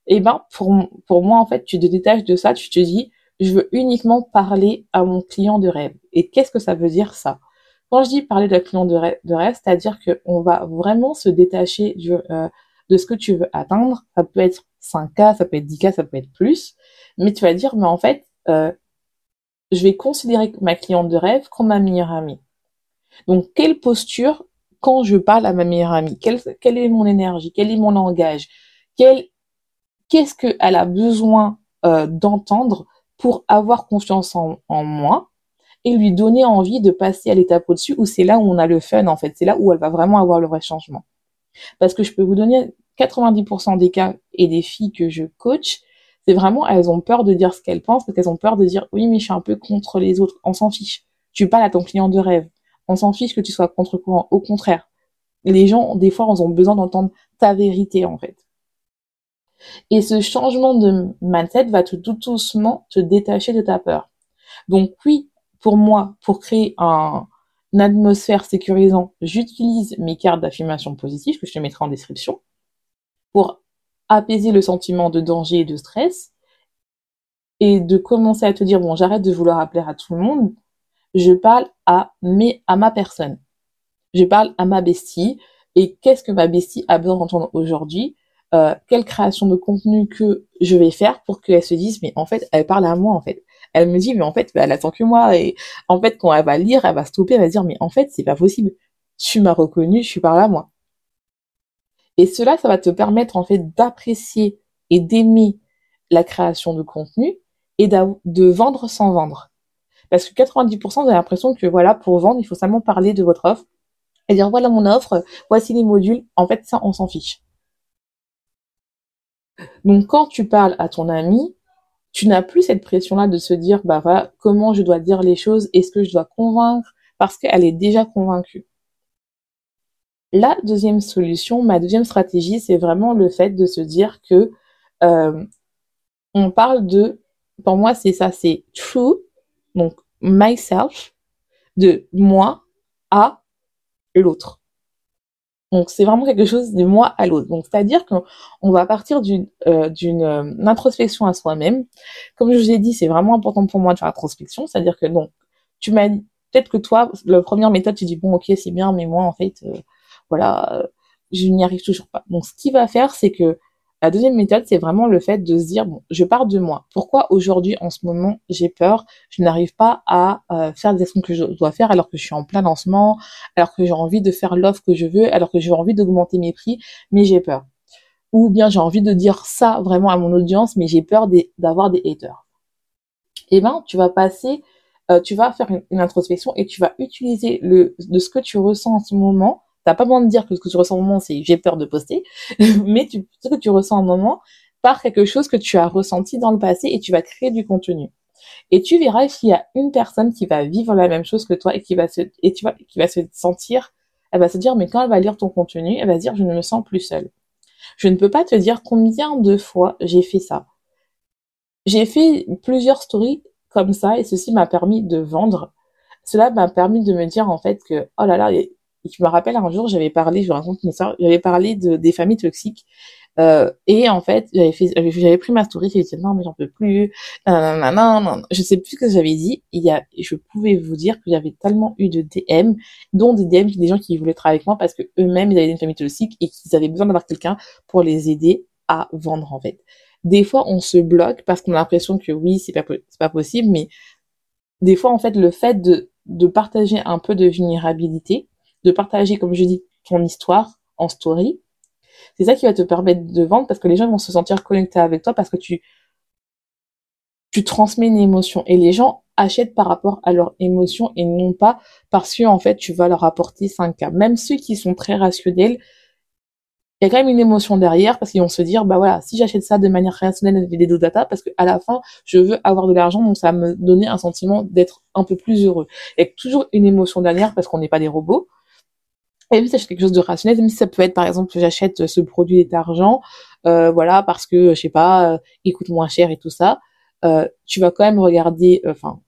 eh 0.07 0.21
ben, 0.21 0.41
pour, 0.53 0.73
pour 1.05 1.21
moi, 1.21 1.37
en 1.37 1.45
fait, 1.45 1.65
tu 1.65 1.79
te 1.79 1.85
détaches 1.85 2.23
de 2.23 2.37
ça, 2.37 2.53
tu 2.53 2.69
te 2.69 2.79
dis, 2.79 3.11
je 3.39 3.53
veux 3.53 3.69
uniquement 3.75 4.21
parler 4.21 4.85
à 4.93 5.03
mon 5.03 5.21
client 5.21 5.59
de 5.59 5.67
rêve. 5.67 5.95
Et 6.13 6.29
qu'est-ce 6.29 6.51
que 6.51 6.59
ça 6.59 6.75
veut 6.75 6.89
dire 6.89 7.13
ça? 7.13 7.39
Quand 7.89 8.03
je 8.03 8.09
dis 8.09 8.21
parler 8.21 8.47
de 8.47 8.57
client 8.57 8.85
de 8.85 8.95
rêve, 9.33 9.59
c'est-à-dire 9.61 9.99
qu'on 9.99 10.41
va 10.41 10.65
vraiment 10.65 11.13
se 11.13 11.29
détacher 11.29 11.95
euh, 12.29 12.49
de 12.89 12.97
ce 12.97 13.05
que 13.05 13.13
tu 13.13 13.35
veux 13.35 13.49
atteindre. 13.53 14.03
Ça 14.15 14.23
peut 14.23 14.39
être 14.39 14.63
5K, 14.81 15.37
ça 15.37 15.45
peut 15.45 15.57
être 15.57 15.67
10K, 15.67 15.93
ça 15.93 16.03
peut 16.03 16.17
être 16.17 16.31
plus. 16.31 16.75
Mais 17.17 17.33
tu 17.33 17.43
vas 17.43 17.53
dire, 17.53 17.75
mais 17.75 17.85
en 17.85 17.97
fait, 17.97 18.25
euh, 18.49 18.71
je 19.71 19.83
vais 19.83 19.95
considérer 19.95 20.51
ma 20.61 20.75
cliente 20.75 21.09
de 21.09 21.17
rêve 21.17 21.47
comme 21.49 21.67
ma 21.67 21.79
meilleure 21.79 22.11
amie. 22.11 22.39
Donc, 23.27 23.47
quelle 23.55 23.79
posture 23.79 24.45
quand 24.79 25.03
je 25.03 25.17
parle 25.17 25.45
à 25.45 25.53
ma 25.53 25.63
meilleure 25.63 25.93
amie? 25.93 26.19
Quelle, 26.19 26.41
quelle 26.61 26.77
est 26.77 26.89
mon 26.89 27.05
énergie? 27.05 27.51
Quel 27.51 27.71
est 27.71 27.77
mon 27.77 27.91
langage? 27.91 28.47
Qu'est-ce 28.97 30.35
qu'elle 30.35 30.75
a 30.75 30.85
besoin 30.85 31.59
euh, 31.85 32.07
d'entendre 32.07 32.85
pour 33.17 33.45
avoir 33.47 33.87
confiance 33.87 34.35
en, 34.35 34.59
moi 34.69 35.29
et 35.83 35.95
lui 35.95 36.11
donner 36.11 36.45
envie 36.45 36.81
de 36.81 36.91
passer 36.91 37.29
à 37.29 37.35
l'étape 37.35 37.65
au-dessus 37.69 37.95
où 37.97 38.05
c'est 38.05 38.23
là 38.23 38.39
où 38.39 38.41
on 38.41 38.57
a 38.57 38.67
le 38.67 38.79
fun 38.79 39.07
en 39.07 39.17
fait, 39.17 39.33
c'est 39.35 39.45
là 39.45 39.55
où 39.59 39.71
elle 39.71 39.79
va 39.79 39.89
vraiment 39.89 40.19
avoir 40.19 40.39
le 40.39 40.47
vrai 40.47 40.61
changement. 40.61 41.05
Parce 41.79 41.93
que 41.93 42.03
je 42.03 42.13
peux 42.13 42.23
vous 42.23 42.35
donner 42.35 42.73
90% 42.99 43.77
des 43.77 43.91
cas 43.91 44.15
et 44.33 44.47
des 44.47 44.61
filles 44.61 44.91
que 44.91 45.09
je 45.09 45.25
coach, 45.37 45.81
c'est 46.27 46.33
vraiment 46.33 46.67
elles 46.67 46.89
ont 46.89 47.01
peur 47.01 47.23
de 47.23 47.33
dire 47.33 47.53
ce 47.53 47.61
qu'elles 47.61 47.81
pensent 47.81 48.05
parce 48.05 48.15
qu'elles 48.15 48.29
ont 48.29 48.37
peur 48.37 48.57
de 48.57 48.65
dire 48.65 48.87
oui 48.91 49.07
mais 49.07 49.19
je 49.19 49.25
suis 49.25 49.33
un 49.33 49.41
peu 49.41 49.55
contre 49.55 49.99
les 49.99 50.19
autres, 50.21 50.35
on 50.43 50.53
s'en 50.53 50.71
fiche. 50.71 51.05
Tu 51.33 51.49
parles 51.49 51.63
à 51.63 51.69
ton 51.69 51.83
client 51.83 52.09
de 52.09 52.19
rêve, 52.19 52.49
on 52.87 52.95
s'en 52.95 53.13
fiche 53.13 53.35
que 53.35 53.41
tu 53.41 53.51
sois 53.51 53.67
contre 53.67 53.97
courant, 53.97 54.27
au 54.31 54.39
contraire. 54.39 54.89
Les 55.43 55.67
gens 55.67 55.95
des 55.95 56.09
fois 56.09 56.27
ils 56.35 56.41
ont 56.41 56.49
besoin 56.49 56.75
d'entendre 56.75 57.11
ta 57.37 57.53
vérité 57.53 58.05
en 58.05 58.17
fait. 58.17 58.44
Et 59.91 60.01
ce 60.01 60.21
changement 60.21 60.73
de 60.73 61.09
mindset 61.21 61.65
va 61.65 61.83
tout 61.83 61.97
doucement 61.97 62.87
te 62.89 62.99
détacher 62.99 63.53
de 63.53 63.61
ta 63.61 63.79
peur. 63.79 64.09
Donc 64.67 64.91
oui, 65.05 65.29
pour 65.59 65.77
moi, 65.77 66.15
pour 66.23 66.39
créer 66.39 66.75
un, 66.77 67.27
une 67.73 67.81
atmosphère 67.81 68.45
sécurisante, 68.45 69.13
j'utilise 69.21 69.95
mes 69.99 70.17
cartes 70.17 70.41
d'affirmation 70.41 70.95
positive 70.95 71.39
que 71.39 71.47
je 71.47 71.53
te 71.53 71.59
mettrai 71.59 71.85
en 71.85 71.87
description 71.89 72.41
pour 73.33 73.61
apaiser 74.09 74.51
le 74.51 74.61
sentiment 74.61 75.09
de 75.09 75.19
danger 75.19 75.59
et 75.59 75.65
de 75.65 75.75
stress 75.75 76.33
et 77.59 77.79
de 77.79 77.97
commencer 77.97 78.45
à 78.45 78.53
te 78.53 78.63
dire 78.63 78.79
bon 78.79 78.95
j'arrête 78.95 79.21
de 79.21 79.31
vouloir 79.31 79.59
appeler 79.59 79.83
à 79.85 79.93
tout 79.93 80.13
le 80.15 80.21
monde. 80.21 80.53
Je 81.13 81.31
parle 81.33 81.67
à 81.85 82.13
mes 82.21 82.63
à 82.67 82.75
ma 82.75 82.91
personne. 82.91 83.39
Je 84.13 84.23
parle 84.23 84.53
à 84.57 84.65
ma 84.65 84.81
bestie. 84.81 85.39
Et 85.75 85.95
qu'est-ce 85.95 86.23
que 86.23 86.31
ma 86.31 86.47
bestie 86.47 86.85
a 86.87 86.97
besoin 86.97 87.17
d'entendre 87.17 87.49
aujourd'hui? 87.53 88.15
Euh, 88.55 88.75
quelle 88.87 89.05
création 89.05 89.47
de 89.47 89.55
contenu 89.55 90.07
que 90.07 90.45
je 90.61 90.75
vais 90.77 90.91
faire 90.91 91.23
pour 91.23 91.41
qu'elle 91.41 91.63
se 91.63 91.73
dise 91.75 92.01
mais 92.01 92.13
en 92.15 92.25
fait 92.25 92.47
elle 92.51 92.65
parle 92.65 92.85
à 92.85 92.95
moi 92.95 93.13
en 93.15 93.21
fait 93.21 93.43
elle 93.73 93.89
me 93.89 93.99
dit 93.99 94.13
mais 94.15 94.23
en 94.23 94.33
fait 94.33 94.51
bah, 94.55 94.61
elle 94.63 94.71
attend 94.71 94.91
que 94.91 95.03
moi 95.03 95.35
et 95.37 95.55
en 95.89 96.01
fait 96.01 96.17
quand 96.17 96.33
elle 96.33 96.45
va 96.45 96.57
lire 96.57 96.85
elle 96.85 96.95
va 96.95 97.05
stopper 97.05 97.35
elle 97.35 97.41
va 97.41 97.47
se 97.47 97.51
dire 97.51 97.63
mais 97.63 97.77
en 97.79 97.89
fait 97.89 98.09
c'est 98.11 98.23
pas 98.23 98.35
possible 98.35 98.71
tu 99.17 99.41
m'as 99.41 99.53
reconnu 99.53 100.03
je 100.03 100.09
suis 100.09 100.21
là 100.21 100.47
moi 100.47 100.69
Et 102.17 102.27
cela, 102.27 102.57
ça 102.57 102.67
va 102.67 102.77
te 102.77 102.89
permettre 102.89 103.35
en 103.37 103.43
fait 103.43 103.73
d'apprécier 103.75 104.59
et 104.89 104.99
d'aimer 104.99 105.59
la 106.11 106.23
création 106.23 106.73
de 106.73 106.81
contenu 106.83 107.37
et 107.77 107.87
de 107.87 108.45
vendre 108.45 108.89
sans 108.89 109.11
vendre. 109.11 109.51
Parce 110.09 110.29
que 110.29 110.33
90% 110.33 110.93
vous 111.03 111.09
avez 111.09 111.13
l'impression 111.13 111.55
que 111.55 111.67
voilà, 111.67 111.95
pour 111.95 112.19
vendre, 112.19 112.39
il 112.39 112.45
faut 112.45 112.55
seulement 112.55 112.81
parler 112.81 113.13
de 113.13 113.23
votre 113.23 113.45
offre 113.45 113.65
et 114.29 114.35
dire 114.35 114.49
voilà 114.49 114.69
mon 114.69 114.85
offre, 114.85 115.23
voici 115.49 115.73
les 115.73 115.83
modules. 115.83 116.25
En 116.35 116.47
fait, 116.47 116.65
ça, 116.65 116.79
on 116.83 116.93
s'en 116.93 117.07
fiche. 117.07 117.41
Donc, 119.83 120.07
quand 120.07 120.27
tu 120.27 120.47
parles 120.47 120.75
à 120.79 120.89
ton 120.89 121.09
ami, 121.09 121.55
tu 122.11 122.27
n'as 122.27 122.41
plus 122.41 122.61
cette 122.63 122.83
pression-là 122.83 123.27
de 123.27 123.37
se 123.37 123.53
dire, 123.53 123.81
bah 123.83 124.31
comment 124.39 124.73
je 124.73 124.81
dois 124.83 124.99
dire 124.99 125.21
les 125.21 125.35
choses, 125.35 125.69
est-ce 125.73 125.91
que 125.91 126.03
je 126.03 126.11
dois 126.13 126.25
convaincre, 126.25 126.93
parce 127.17 127.37
qu'elle 127.37 127.63
est 127.63 127.71
déjà 127.73 128.05
convaincue. 128.05 128.65
La 130.31 130.57
deuxième 130.63 131.01
solution, 131.01 131.61
ma 131.61 131.79
deuxième 131.79 132.05
stratégie, 132.05 132.59
c'est 132.59 132.77
vraiment 132.77 133.13
le 133.13 133.29
fait 133.29 133.51
de 133.51 133.65
se 133.65 133.81
dire 133.81 134.21
que 134.29 134.51
euh, 135.03 135.45
on 136.33 136.51
parle 136.51 136.87
de, 136.87 137.21
pour 137.63 137.77
moi, 137.77 137.93
c'est 137.93 138.13
ça, 138.13 138.31
c'est 138.31 138.63
true, 138.73 139.15
donc 139.75 139.93
myself, 140.21 141.13
de 141.77 142.07
moi 142.13 142.63
à 143.11 143.43
l'autre. 144.15 144.61
Donc 145.71 145.89
c'est 145.89 146.05
vraiment 146.05 146.25
quelque 146.25 146.45
chose 146.45 146.73
de 146.73 146.85
moi 146.85 147.13
à 147.17 147.27
l'autre. 147.27 147.47
Donc 147.47 147.65
c'est-à-dire 147.69 148.05
qu'on 148.05 148.71
va 148.71 148.85
partir 148.85 149.21
d'une 149.21 149.47
euh, 149.67 149.89
d'une 149.89 150.23
euh, 150.23 150.53
introspection 150.65 151.25
à 151.25 151.33
soi-même. 151.33 151.85
Comme 152.37 152.51
je 152.53 152.57
vous 152.57 152.71
ai 152.71 152.79
dit, 152.79 152.93
c'est 152.93 153.07
vraiment 153.07 153.35
important 153.35 153.65
pour 153.67 153.79
moi 153.79 153.93
de 153.93 153.99
faire 153.99 154.07
l'introspection, 154.07 154.67
c'est-à-dire 154.67 154.97
que 154.97 155.07
donc 155.07 155.31
tu 155.79 155.91
m'as 155.91 156.09
peut-être 156.09 156.69
que 156.69 156.77
toi, 156.77 157.11
la 157.25 157.41
première 157.41 157.71
méthode, 157.71 157.95
tu 157.95 158.05
dis 158.05 158.15
bon 158.15 158.33
ok 158.33 158.45
c'est 158.57 158.71
bien, 158.71 158.91
mais 158.93 159.05
moi 159.07 159.23
en 159.23 159.33
fait 159.33 159.55
euh, 159.63 159.73
voilà, 160.29 160.87
je 161.31 161.47
n'y 161.47 161.63
arrive 161.63 161.81
toujours 161.83 162.07
pas. 162.07 162.23
Donc 162.29 162.45
ce 162.45 162.53
qu'il 162.55 162.73
va 162.73 162.87
faire, 162.87 163.11
c'est 163.11 163.31
que 163.31 163.59
la 164.01 164.11
deuxième 164.11 164.35
méthode, 164.35 164.63
c'est 164.67 164.77
vraiment 164.77 165.07
le 165.07 165.19
fait 165.19 165.39
de 165.39 165.57
se 165.57 165.65
dire, 165.65 165.85
bon, 165.85 166.03
je 166.11 166.23
pars 166.25 166.45
de 166.45 166.59
moi. 166.59 166.85
Pourquoi 166.93 167.31
aujourd'hui, 167.31 167.75
en 167.81 167.89
ce 167.89 168.05
moment, 168.05 168.37
j'ai 168.49 168.69
peur, 168.69 169.05
je 169.29 169.41
n'arrive 169.41 169.75
pas 169.75 170.03
à 170.05 170.41
euh, 170.51 170.73
faire 170.73 170.93
des 170.93 171.03
actions 171.03 171.21
que 171.21 171.33
je 171.33 171.43
dois 171.45 171.71
faire 171.71 171.91
alors 171.91 172.09
que 172.09 172.17
je 172.17 172.23
suis 172.23 172.35
en 172.35 172.43
plein 172.43 172.61
lancement, 172.61 173.17
alors 173.55 173.73
que 173.73 173.85
j'ai 173.85 173.93
envie 173.93 174.21
de 174.21 174.31
faire 174.31 174.55
l'offre 174.55 174.83
que 174.85 174.93
je 174.93 175.07
veux, 175.07 175.33
alors 175.33 175.49
que 175.49 175.59
j'ai 175.59 175.71
envie 175.71 175.95
d'augmenter 175.95 176.37
mes 176.37 176.53
prix, 176.53 176.79
mais 177.11 177.23
j'ai 177.23 177.39
peur. 177.39 177.65
Ou 178.31 178.49
bien 178.49 178.69
j'ai 178.69 178.79
envie 178.79 179.01
de 179.01 179.13
dire 179.13 179.45
ça 179.45 179.81
vraiment 179.81 180.09
à 180.09 180.17
mon 180.17 180.31
audience, 180.33 180.75
mais 180.75 180.87
j'ai 180.87 181.01
peur 181.01 181.27
d'avoir 181.57 181.89
des 181.89 182.01
haters. 182.05 182.45
Eh 183.49 183.61
ben, 183.61 183.83
tu 183.87 183.97
vas 183.97 184.09
passer, 184.09 184.63
euh, 185.11 185.21
tu 185.21 185.35
vas 185.35 185.51
faire 185.51 185.67
une, 185.91 185.99
introspection 185.99 186.53
et 186.55 186.65
tu 186.65 186.81
vas 186.81 186.93
utiliser 186.99 187.59
le 187.61 187.95
de 187.99 188.19
ce 188.19 188.29
que 188.29 188.39
tu 188.39 188.57
ressens 188.57 188.95
en 188.95 188.99
ce 188.99 189.15
moment 189.15 189.63
T'as 189.85 189.93
pas 189.93 190.03
besoin 190.03 190.21
de 190.21 190.27
dire 190.27 190.47
que 190.47 190.55
ce 190.55 190.59
que 190.59 190.67
tu 190.67 190.77
ressens 190.77 190.97
au 190.97 191.01
moment, 191.01 191.19
c'est 191.19 191.43
j'ai 191.43 191.57
peur 191.57 191.77
de 191.77 191.85
poster, 191.85 192.23
mais 192.85 193.05
tu, 193.07 193.27
ce 193.39 193.49
que 193.49 193.55
tu 193.55 193.69
ressens 193.69 193.99
au 193.99 194.03
moment 194.03 194.41
par 194.81 195.01
quelque 195.01 195.25
chose 195.25 195.47
que 195.47 195.57
tu 195.57 195.77
as 195.77 195.87
ressenti 195.87 196.37
dans 196.37 196.51
le 196.51 196.59
passé 196.59 196.89
et 196.91 196.99
tu 196.99 197.11
vas 197.11 197.21
créer 197.21 197.51
du 197.51 197.65
contenu. 197.65 198.09
Et 198.71 198.81
tu 198.81 198.99
verras 198.99 199.27
qu'il 199.27 199.49
y 199.49 199.53
a 199.53 199.65
une 199.75 199.91
personne 199.91 200.33
qui 200.33 200.45
va 200.45 200.63
vivre 200.63 200.93
la 200.93 201.07
même 201.07 201.25
chose 201.25 201.45
que 201.45 201.53
toi 201.53 201.75
et 201.75 201.81
qui 201.81 201.95
va 201.95 202.07
se, 202.07 202.21
et 202.43 202.53
tu 202.53 202.63
vois, 202.63 202.73
qui 202.87 202.99
va 202.99 203.07
se 203.07 203.21
sentir, 203.31 203.93
elle 204.31 204.39
va 204.39 204.49
se 204.49 204.57
dire, 204.57 204.75
mais 204.75 204.87
quand 204.87 205.01
elle 205.01 205.09
va 205.09 205.19
lire 205.19 205.37
ton 205.37 205.49
contenu, 205.49 205.97
elle 205.97 206.07
va 206.07 206.15
se 206.15 206.19
dire, 206.19 206.35
je 206.35 206.43
ne 206.43 206.53
me 206.53 206.61
sens 206.61 206.83
plus 206.83 206.99
seule. 206.99 207.31
Je 207.97 208.07
ne 208.07 208.15
peux 208.15 208.29
pas 208.29 208.43
te 208.43 208.55
dire 208.55 208.83
combien 208.83 209.37
de 209.37 209.57
fois 209.57 209.95
j'ai 210.01 210.21
fait 210.21 210.39
ça. 210.39 210.67
J'ai 211.85 212.05
fait 212.05 212.47
plusieurs 212.63 213.01
stories 213.01 213.43
comme 213.69 213.93
ça 213.93 214.17
et 214.17 214.23
ceci 214.23 214.51
m'a 214.51 214.67
permis 214.67 215.03
de 215.03 215.19
vendre. 215.19 215.73
Cela 216.23 216.49
m'a 216.49 216.67
permis 216.69 217.03
de 217.03 217.13
me 217.13 217.25
dire 217.25 217.49
en 217.49 217.57
fait 217.57 217.79
que, 217.87 218.09
oh 218.17 218.25
là 218.25 218.37
là, 218.37 218.51
et 219.05 219.09
je 219.09 219.23
me 219.23 219.29
rappelle 219.29 219.55
un 219.55 219.69
jour, 219.69 219.87
j'avais 219.87 220.09
parlé, 220.09 220.41
je 220.41 220.47
vous 220.47 220.53
raconte 220.53 220.81
une 220.83 220.89
histoire, 220.89 221.15
j'avais 221.19 221.39
parlé 221.39 221.75
de, 221.75 221.95
des 221.95 222.11
familles 222.11 222.37
toxiques. 222.37 222.85
Euh, 223.37 223.69
et 223.85 224.09
en 224.09 224.21
fait, 224.21 224.47
j'avais 224.53 224.71
fait, 224.71 224.91
j'avais 224.95 225.37
pris 225.37 225.51
ma 225.51 225.65
story, 225.65 225.91
j'ai 225.93 226.03
dit 226.03 226.17
non 226.17 226.33
mais 226.33 226.43
j'en 226.43 226.53
peux 226.53 226.69
plus, 226.69 227.11
non, 227.45 227.91
non, 227.91 228.21
non, 228.21 228.41
je 228.49 228.61
sais 228.63 228.77
plus 228.77 228.91
ce 228.91 228.95
que 228.95 229.09
j'avais 229.09 229.35
dit. 229.35 229.63
Il 229.73 229.83
y 229.83 229.91
a, 229.91 230.03
je 230.17 230.35
pouvais 230.35 230.77
vous 230.77 230.95
dire 230.95 231.17
que 231.17 231.29
j'avais 231.29 231.53
tellement 231.59 231.95
eu 231.97 232.09
de 232.09 232.21
DM, 232.21 232.73
dont 233.13 233.33
des 233.33 233.45
DM 233.45 233.67
des 233.67 233.87
gens 233.87 233.99
qui 233.99 234.17
voulaient 234.17 234.33
travailler 234.33 234.59
avec 234.59 234.67
moi 234.67 234.77
parce 234.77 234.93
que 234.93 235.03
eux-mêmes 235.19 235.51
ils 235.51 235.57
avaient 235.57 235.69
une 235.69 235.77
famille 235.77 235.95
toxique 235.95 236.37
et 236.41 236.47
qu'ils 236.49 236.75
avaient 236.75 236.87
besoin 236.89 237.05
d'avoir 237.07 237.25
quelqu'un 237.25 237.57
pour 237.87 238.03
les 238.03 238.29
aider 238.29 238.65
à 238.87 239.09
vendre 239.11 239.53
en 239.53 239.59
fait. 239.59 239.79
Des 240.23 240.43
fois, 240.43 240.63
on 240.67 240.79
se 240.79 240.97
bloque 240.97 241.43
parce 241.45 241.61
qu'on 241.61 241.73
a 241.73 241.75
l'impression 241.75 242.17
que 242.17 242.31
oui, 242.31 242.57
c'est 242.59 242.71
pas, 242.71 242.83
pas 243.19 243.29
possible, 243.29 243.69
mais 243.69 243.89
des 244.81 244.95
fois 244.95 245.11
en 245.11 245.19
fait 245.19 245.35
le 245.35 245.51
fait 245.51 245.81
de 245.81 246.09
de 246.25 246.47
partager 246.47 247.01
un 247.05 247.19
peu 247.19 247.35
de 247.35 247.45
vulnérabilité, 247.45 248.47
de 248.85 248.91
partager, 248.91 249.37
comme 249.37 249.53
je 249.53 249.63
dis, 249.63 249.83
ton 250.05 250.23
histoire 250.23 250.79
en 250.97 251.09
story. 251.09 251.61
C'est 252.37 252.45
ça 252.45 252.55
qui 252.55 252.65
va 252.65 252.73
te 252.73 252.81
permettre 252.81 253.25
de 253.25 253.43
vendre 253.43 253.67
parce 253.67 253.79
que 253.79 253.87
les 253.87 253.97
gens 253.97 254.09
vont 254.09 254.17
se 254.17 254.31
sentir 254.31 254.63
connectés 254.63 254.99
avec 254.99 255.21
toi 255.23 255.33
parce 255.33 255.49
que 255.49 255.57
tu, 255.57 255.81
tu 257.51 257.63
transmets 257.63 258.07
une 258.07 258.17
émotion 258.17 258.63
et 258.67 258.77
les 258.77 258.91
gens 258.91 259.23
achètent 259.37 259.75
par 259.75 259.87
rapport 259.87 260.19
à 260.23 260.31
leur 260.31 260.55
émotion 260.59 261.11
et 261.15 261.25
non 261.25 261.53
pas 261.53 261.79
parce 262.09 262.33
que 262.35 262.45
en 262.45 262.59
fait 262.59 262.75
tu 262.77 262.93
vas 262.93 263.07
leur 263.07 263.23
apporter 263.23 263.67
5 263.67 263.97
cas. 263.97 264.11
Même 264.11 264.37
ceux 264.37 264.55
qui 264.55 264.77
sont 264.77 264.93
très 264.93 265.15
rationnels, 265.15 265.79
il 267.01 267.05
y 267.05 267.07
a 267.07 267.09
quand 267.09 267.17
même 267.17 267.27
une 267.27 267.39
émotion 267.39 267.77
derrière 267.77 268.19
parce 268.19 268.31
qu'ils 268.31 268.41
vont 268.41 268.47
se 268.47 268.61
dire 268.61 268.85
bah 268.85 268.97
voilà 268.97 269.19
si 269.21 269.37
j'achète 269.37 269.63
ça 269.63 269.77
de 269.77 269.87
manière 269.89 270.13
rationnelle 270.13 270.55
avec 270.55 270.69
des 270.69 270.87
data 270.97 271.25
parce 271.25 271.41
que 271.41 271.49
à 271.57 271.65
la 271.65 271.79
fin 271.79 271.99
je 272.23 272.39
veux 272.39 272.59
avoir 272.63 272.87
de 272.87 272.93
l'argent 272.93 273.21
donc 273.21 273.35
ça 273.35 273.51
va 273.51 273.57
me 273.57 273.75
donner 273.75 274.07
un 274.07 274.17
sentiment 274.17 274.63
d'être 274.63 275.03
un 275.13 275.25
peu 275.25 275.35
plus 275.35 275.65
heureux. 275.65 275.87
Il 276.17 276.21
y 276.23 276.27
a 276.27 276.29
toujours 276.37 276.67
une 276.71 276.85
émotion 276.85 277.21
derrière 277.21 277.53
parce 277.53 277.67
qu'on 277.67 277.79
n'est 277.79 277.89
pas 277.89 277.99
des 277.99 278.07
robots 278.07 278.47
et 279.51 279.55
même 279.55 279.67
si 279.67 279.87
quelque 279.87 280.01
chose 280.01 280.11
de 280.11 280.19
rationnel, 280.19 280.57
si 280.69 280.75
ça 280.75 280.87
peut 280.87 281.01
être 281.01 281.13
par 281.13 281.27
exemple 281.27 281.51
j'achète 281.59 282.07
ce 282.07 282.21
produit 282.21 282.65
d'argent, 282.65 283.21
euh, 283.67 283.91
voilà 283.91 284.23
parce 284.23 284.45
que 284.47 284.73
je 284.73 284.81
sais 284.81 284.89
pas, 284.89 285.33
euh, 285.33 285.37
il 285.63 285.73
coûte 285.73 285.89
moins 285.89 286.07
cher 286.07 286.31
et 286.31 286.37
tout 286.37 286.49
ça, 286.49 286.79
euh, 287.23 287.47
tu 287.65 287.79
vas 287.79 287.91
quand 287.91 288.03
même 288.03 288.19
regarder, 288.19 288.81
euh, 288.85 288.91
enfin 288.91 289.19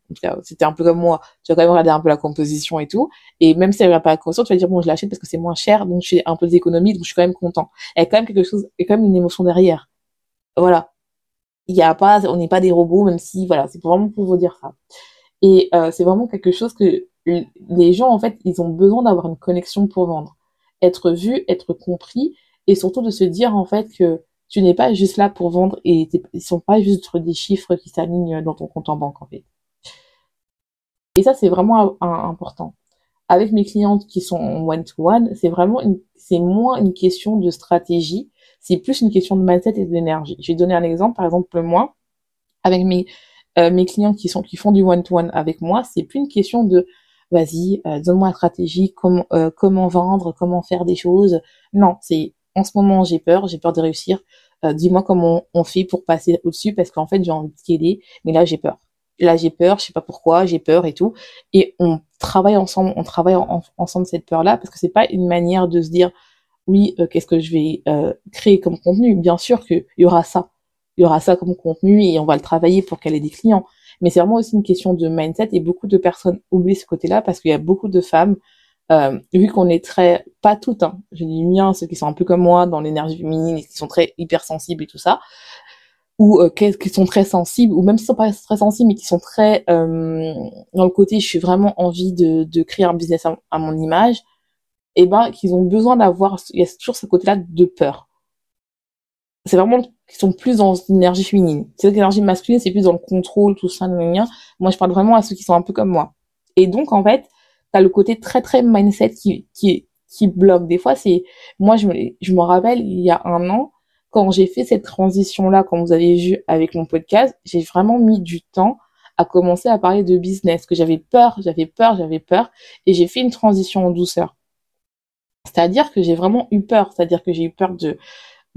c'était 0.44 0.66
un 0.66 0.74
peu 0.74 0.84
comme 0.84 1.00
moi, 1.00 1.20
tu 1.44 1.52
vas 1.52 1.56
quand 1.56 1.62
même 1.64 1.72
regarder 1.72 1.90
un 1.90 2.00
peu 2.00 2.10
la 2.10 2.18
composition 2.18 2.80
et 2.80 2.88
tout, 2.88 3.10
et 3.40 3.56
même 3.56 3.72
si 3.72 3.84
elle 3.84 3.90
va 3.90 4.00
pas 4.00 4.18
conscient, 4.18 4.44
tu 4.44 4.54
vas 4.54 4.58
dire 4.58 4.70
bon 4.70 4.82
je 4.82 4.88
l'achète 4.88 5.10
parce 5.10 5.20
que 5.20 5.28
c'est 5.28 5.38
moins 5.38 5.56
cher, 5.56 5.86
donc 5.86 6.02
je 6.04 6.10
fais 6.10 6.24
un 6.26 6.36
peu 6.36 6.48
d'économie, 6.48 6.94
donc 6.94 7.04
je 7.04 7.08
suis 7.08 7.16
quand 7.16 7.24
même 7.24 7.34
content. 7.34 7.70
Il 7.96 8.00
y 8.00 8.04
a 8.04 8.06
quand 8.06 8.18
même 8.18 8.26
quelque 8.28 8.44
chose, 8.44 8.68
il 8.78 8.84
y 8.84 8.86
a 8.86 8.88
quand 8.88 8.98
même 8.98 9.08
une 9.08 9.16
émotion 9.16 9.44
derrière. 9.44 9.90
Voilà. 10.58 10.92
Il 11.68 11.76
y 11.76 11.82
a 11.84 11.96
pas, 11.96 12.22
on 12.30 12.38
n'est 12.38 12.48
pas 12.48 12.62
des 12.62 12.72
robots, 12.72 13.04
même 13.06 13.20
si 13.20 13.48
voilà, 13.48 13.68
c'est 13.68 13.82
vraiment 13.84 14.10
pour 14.10 14.26
vous 14.26 14.38
dire 14.38 14.58
ça. 14.62 14.74
Et 15.42 15.70
euh, 15.76 15.92
c'est 15.92 16.04
vraiment 16.04 16.28
quelque 16.28 16.52
chose 16.52 16.74
que 16.74 17.08
les 17.70 17.94
gens, 17.94 18.10
en 18.10 18.20
fait, 18.20 18.40
ils 18.46 18.62
ont 18.62 18.70
besoin 18.70 19.04
d'avoir 19.04 19.28
une 19.28 19.38
connexion 19.38 19.88
pour 19.88 20.08
vendre. 20.08 20.38
Être 20.82 21.12
vu, 21.12 21.44
être 21.48 21.74
compris, 21.74 22.36
et 22.68 22.76
surtout 22.76 23.02
de 23.02 23.10
se 23.10 23.24
dire, 23.24 23.56
en 23.56 23.66
fait, 23.66 23.90
que 23.98 24.24
tu 24.50 24.62
n'es 24.62 24.74
pas 24.74 24.94
juste 24.94 25.18
là 25.18 25.30
pour 25.30 25.50
vendre 25.50 25.80
et 25.84 26.10
ils 26.34 26.42
sont 26.42 26.60
pas 26.60 26.80
juste 26.82 27.16
des 27.18 27.34
chiffres 27.34 27.76
qui 27.76 27.90
s'alignent 27.90 28.42
dans 28.42 28.54
ton 28.54 28.68
compte 28.68 28.90
en 28.90 28.96
banque, 28.96 29.22
en 29.22 29.26
fait. 29.26 29.44
Et 31.16 31.24
ça, 31.24 31.34
c'est 31.34 31.50
vraiment 31.50 31.98
important. 32.02 32.76
Avec 33.28 33.52
mes 33.52 33.66
clientes 33.66 34.08
qui 34.08 34.22
sont 34.22 34.40
one-to-one, 34.68 35.36
c'est 35.36 35.50
vraiment 35.50 35.82
c'est 36.16 36.40
moins 36.40 36.78
une 36.78 36.94
question 36.94 37.38
de 37.38 37.50
stratégie, 37.50 38.30
c'est 38.60 38.78
plus 38.78 39.02
une 39.02 39.12
question 39.12 39.36
de 39.36 39.42
mindset 39.42 39.74
et 39.78 39.86
d'énergie. 39.86 40.38
Je 40.40 40.52
vais 40.52 40.56
donner 40.56 40.76
un 40.76 40.84
exemple. 40.84 41.16
Par 41.16 41.26
exemple, 41.26 41.62
moi, 41.62 41.96
avec 42.64 42.86
mes, 42.86 43.06
euh, 43.58 43.72
mes 43.72 43.86
clients 43.86 44.14
qui 44.14 44.30
sont, 44.30 44.42
qui 44.42 44.56
font 44.58 44.72
du 44.72 44.84
one-to-one 44.84 45.30
avec 45.34 45.62
moi, 45.62 45.84
c'est 45.84 46.04
plus 46.04 46.20
une 46.20 46.28
question 46.28 46.64
de 46.64 46.88
vas-y, 47.32 47.82
euh, 47.86 48.00
donne-moi 48.00 48.30
la 48.30 48.34
stratégie, 48.34 48.94
comment, 48.94 49.26
euh, 49.34 49.52
comment 49.56 49.88
vendre, 49.88 50.34
comment 50.38 50.62
faire 50.62 50.86
des 50.86 50.96
choses. 50.96 51.42
Non, 51.74 51.96
c'est 52.02 52.34
en 52.56 52.64
ce 52.64 52.72
moment 52.76 53.04
j'ai 53.04 53.20
peur, 53.20 53.48
j'ai 53.48 53.58
peur 53.58 53.74
de 53.74 53.82
réussir. 53.82 54.20
Euh, 54.66 54.74
dis-moi 54.74 55.04
comment 55.04 55.44
on, 55.54 55.64
fait 55.64 55.84
pour 55.84 56.04
passer 56.06 56.40
au-dessus 56.44 56.74
parce 56.74 56.90
qu'en 56.92 57.08
fait 57.08 57.24
j'ai 57.24 57.32
envie 57.32 57.50
de 57.50 57.56
t'aider, 57.66 58.02
mais 58.26 58.32
là 58.32 58.46
j'ai 58.46 58.58
peur. 58.58 58.80
Là 59.20 59.36
j'ai 59.38 59.50
peur, 59.50 59.80
je 59.80 59.86
sais 59.86 59.94
pas 59.94 60.02
pourquoi, 60.02 60.46
j'ai 60.46 60.60
peur 60.60 60.86
et 60.86 60.94
tout. 60.94 61.14
Et 61.54 61.76
on 61.80 62.00
travaille 62.20 62.58
ensemble, 62.58 62.94
on 62.96 63.04
travaille 63.04 63.38
ensemble 63.78 64.06
cette 64.06 64.26
peur-là 64.26 64.58
parce 64.58 64.70
que 64.70 64.80
c'est 64.80 64.90
pas 64.90 65.08
une 65.12 65.28
manière 65.28 65.68
de 65.68 65.82
se 65.82 65.90
dire 65.90 66.12
oui, 66.68 66.96
qu'est-ce 67.12 67.28
que 67.28 67.40
je 67.40 67.52
vais 67.52 67.84
créer 68.32 68.60
comme 68.60 68.80
contenu. 68.80 69.16
Bien 69.16 69.38
sûr 69.38 69.66
qu'il 69.66 69.86
y 69.98 70.06
aura 70.06 70.24
ça, 70.24 70.50
il 70.98 71.04
y 71.04 71.06
aura 71.06 71.20
ça 71.20 71.36
comme 71.36 71.56
contenu 71.56 72.04
et 72.04 72.20
on 72.20 72.26
va 72.26 72.36
le 72.36 72.42
travailler 72.42 72.82
pour 72.82 73.00
qu'elle 73.00 73.16
ait 73.16 73.20
des 73.20 73.30
clients 73.30 73.66
mais 74.02 74.10
c'est 74.10 74.20
vraiment 74.20 74.36
aussi 74.36 74.56
une 74.56 74.64
question 74.64 74.94
de 74.94 75.08
mindset 75.08 75.50
et 75.54 75.60
beaucoup 75.60 75.88
de 75.88 75.98
personnes 75.98 76.40
oublient 76.52 76.76
ce 76.76 76.86
côté-là 76.86 77.22
parce 77.22 77.40
qu'il 77.40 77.52
y 77.52 77.54
a 77.54 77.58
beaucoup 77.58 77.88
de 77.90 78.02
femmes, 78.02 78.38
euh, 78.92 79.20
vu 79.34 79.48
qu'on 79.48 79.68
est 79.70 79.84
très, 79.84 80.26
pas 80.42 80.56
toutes, 80.56 80.84
hein, 80.84 81.00
je 81.12 81.26
dis 81.26 81.44
bien 81.46 81.74
ceux 81.74 81.88
qui 81.88 81.96
sont 81.96 82.08
un 82.08 82.14
peu 82.14 82.26
comme 82.26 82.42
moi 82.42 82.68
dans 82.68 82.80
l'énergie 82.80 83.18
féminine 83.18 83.58
et 83.58 83.64
qui 83.64 83.76
sont 83.76 83.88
très 83.88 84.14
hypersensibles 84.18 84.84
et 84.84 84.88
tout 84.88 84.98
ça, 84.98 85.20
ou 86.20 86.40
euh, 86.42 86.50
qui 86.50 86.90
sont 86.90 87.06
très 87.06 87.24
sensibles, 87.26 87.74
ou 87.74 87.84
même 87.84 87.98
s'ils 87.98 88.08
sont 88.08 88.16
pas 88.16 88.32
très 88.32 88.58
sensibles, 88.58 88.88
mais 88.90 88.96
qui 88.96 89.06
sont 89.06 89.20
très 89.20 89.64
euh, 89.70 90.34
dans 90.74 90.86
le 90.86 90.90
côté, 90.90 91.20
je 91.20 91.28
suis 91.28 91.40
vraiment 91.40 91.74
envie 91.82 92.14
de, 92.14 92.64
créer 92.64 92.86
un 92.86 92.94
business 92.94 93.26
à, 93.26 93.60
mon 93.60 93.78
image, 93.78 94.18
et 94.96 95.04
eh 95.04 95.06
ben 95.08 95.32
qu'ils 95.32 95.54
ont 95.54 95.64
besoin 95.64 95.98
d'avoir, 95.98 96.40
il 96.52 96.62
y 96.62 96.64
a 96.64 96.68
toujours 96.80 96.96
ce 96.96 97.06
côté-là 97.06 97.38
de 97.38 97.66
peur. 97.66 98.07
C'est 99.48 99.58
vraiment 99.58 99.82
qui 99.82 100.18
sont 100.18 100.32
plus 100.32 100.58
dans 100.58 100.76
l'énergie 100.90 101.24
féminine. 101.24 101.70
C'est 101.78 101.90
l'énergie 101.90 102.22
masculine, 102.22 102.60
c'est 102.60 102.72
plus 102.72 102.84
dans 102.84 102.94
le 102.94 103.00
contrôle, 103.00 103.56
tout 103.56 103.70
ça, 103.70 103.88
Moi, 103.88 104.72
je 104.72 104.78
parle 104.78 104.92
vraiment 104.92 105.16
à 105.16 105.22
ceux 105.22 105.36
qui 105.36 105.44
sont 105.44 105.54
un 105.54 105.62
peu 105.62 105.74
comme 105.74 105.90
moi. 105.90 106.14
Et 106.56 106.68
donc, 106.68 106.92
en 106.92 107.04
fait, 107.04 107.26
t'as 107.72 107.82
le 107.82 107.90
côté 107.90 108.20
très, 108.20 108.42
très 108.42 108.64
mindset 108.64 109.12
qui, 109.12 109.48
qui 109.54 109.88
qui 110.10 110.28
bloque. 110.28 110.68
Des 110.68 110.78
fois, 110.78 110.96
c'est, 110.96 111.24
moi, 111.60 111.76
je 111.78 111.88
me, 111.88 111.94
je 112.22 112.34
me 112.34 112.42
rappelle, 112.42 112.80
il 112.80 113.02
y 113.02 113.10
a 113.10 113.22
un 113.26 113.50
an, 113.50 113.72
quand 114.10 114.32
j'ai 114.32 114.48
fait 114.48 114.64
cette 114.64 114.84
transition-là, 114.84 115.64
comme 115.64 115.82
vous 115.82 115.92
avez 115.92 116.16
vu 116.16 116.44
avec 116.48 116.76
mon 116.76 116.86
podcast, 116.86 117.38
j'ai 117.46 117.62
vraiment 117.62 118.00
mis 118.00 118.22
du 118.22 118.42
temps 118.42 118.78
à 119.18 119.26
commencer 119.26 119.70
à 119.70 119.78
parler 119.78 120.04
de 120.04 120.18
business, 120.18 120.66
que 120.66 120.76
j'avais 120.76 120.98
peur, 120.98 121.36
j'avais 121.40 121.66
peur, 121.66 121.98
j'avais 121.98 122.20
peur, 122.20 122.52
et 122.86 122.94
j'ai 122.94 123.08
fait 123.08 123.20
une 123.20 123.32
transition 123.32 123.86
en 123.88 123.92
douceur. 123.92 124.36
C'est-à-dire 125.46 125.92
que 125.92 126.02
j'ai 126.02 126.16
vraiment 126.16 126.48
eu 126.52 126.62
peur, 126.62 126.92
c'est-à-dire 126.94 127.24
que 127.24 127.34
j'ai 127.34 127.44
eu 127.44 127.52
peur 127.52 127.74
de, 127.74 127.98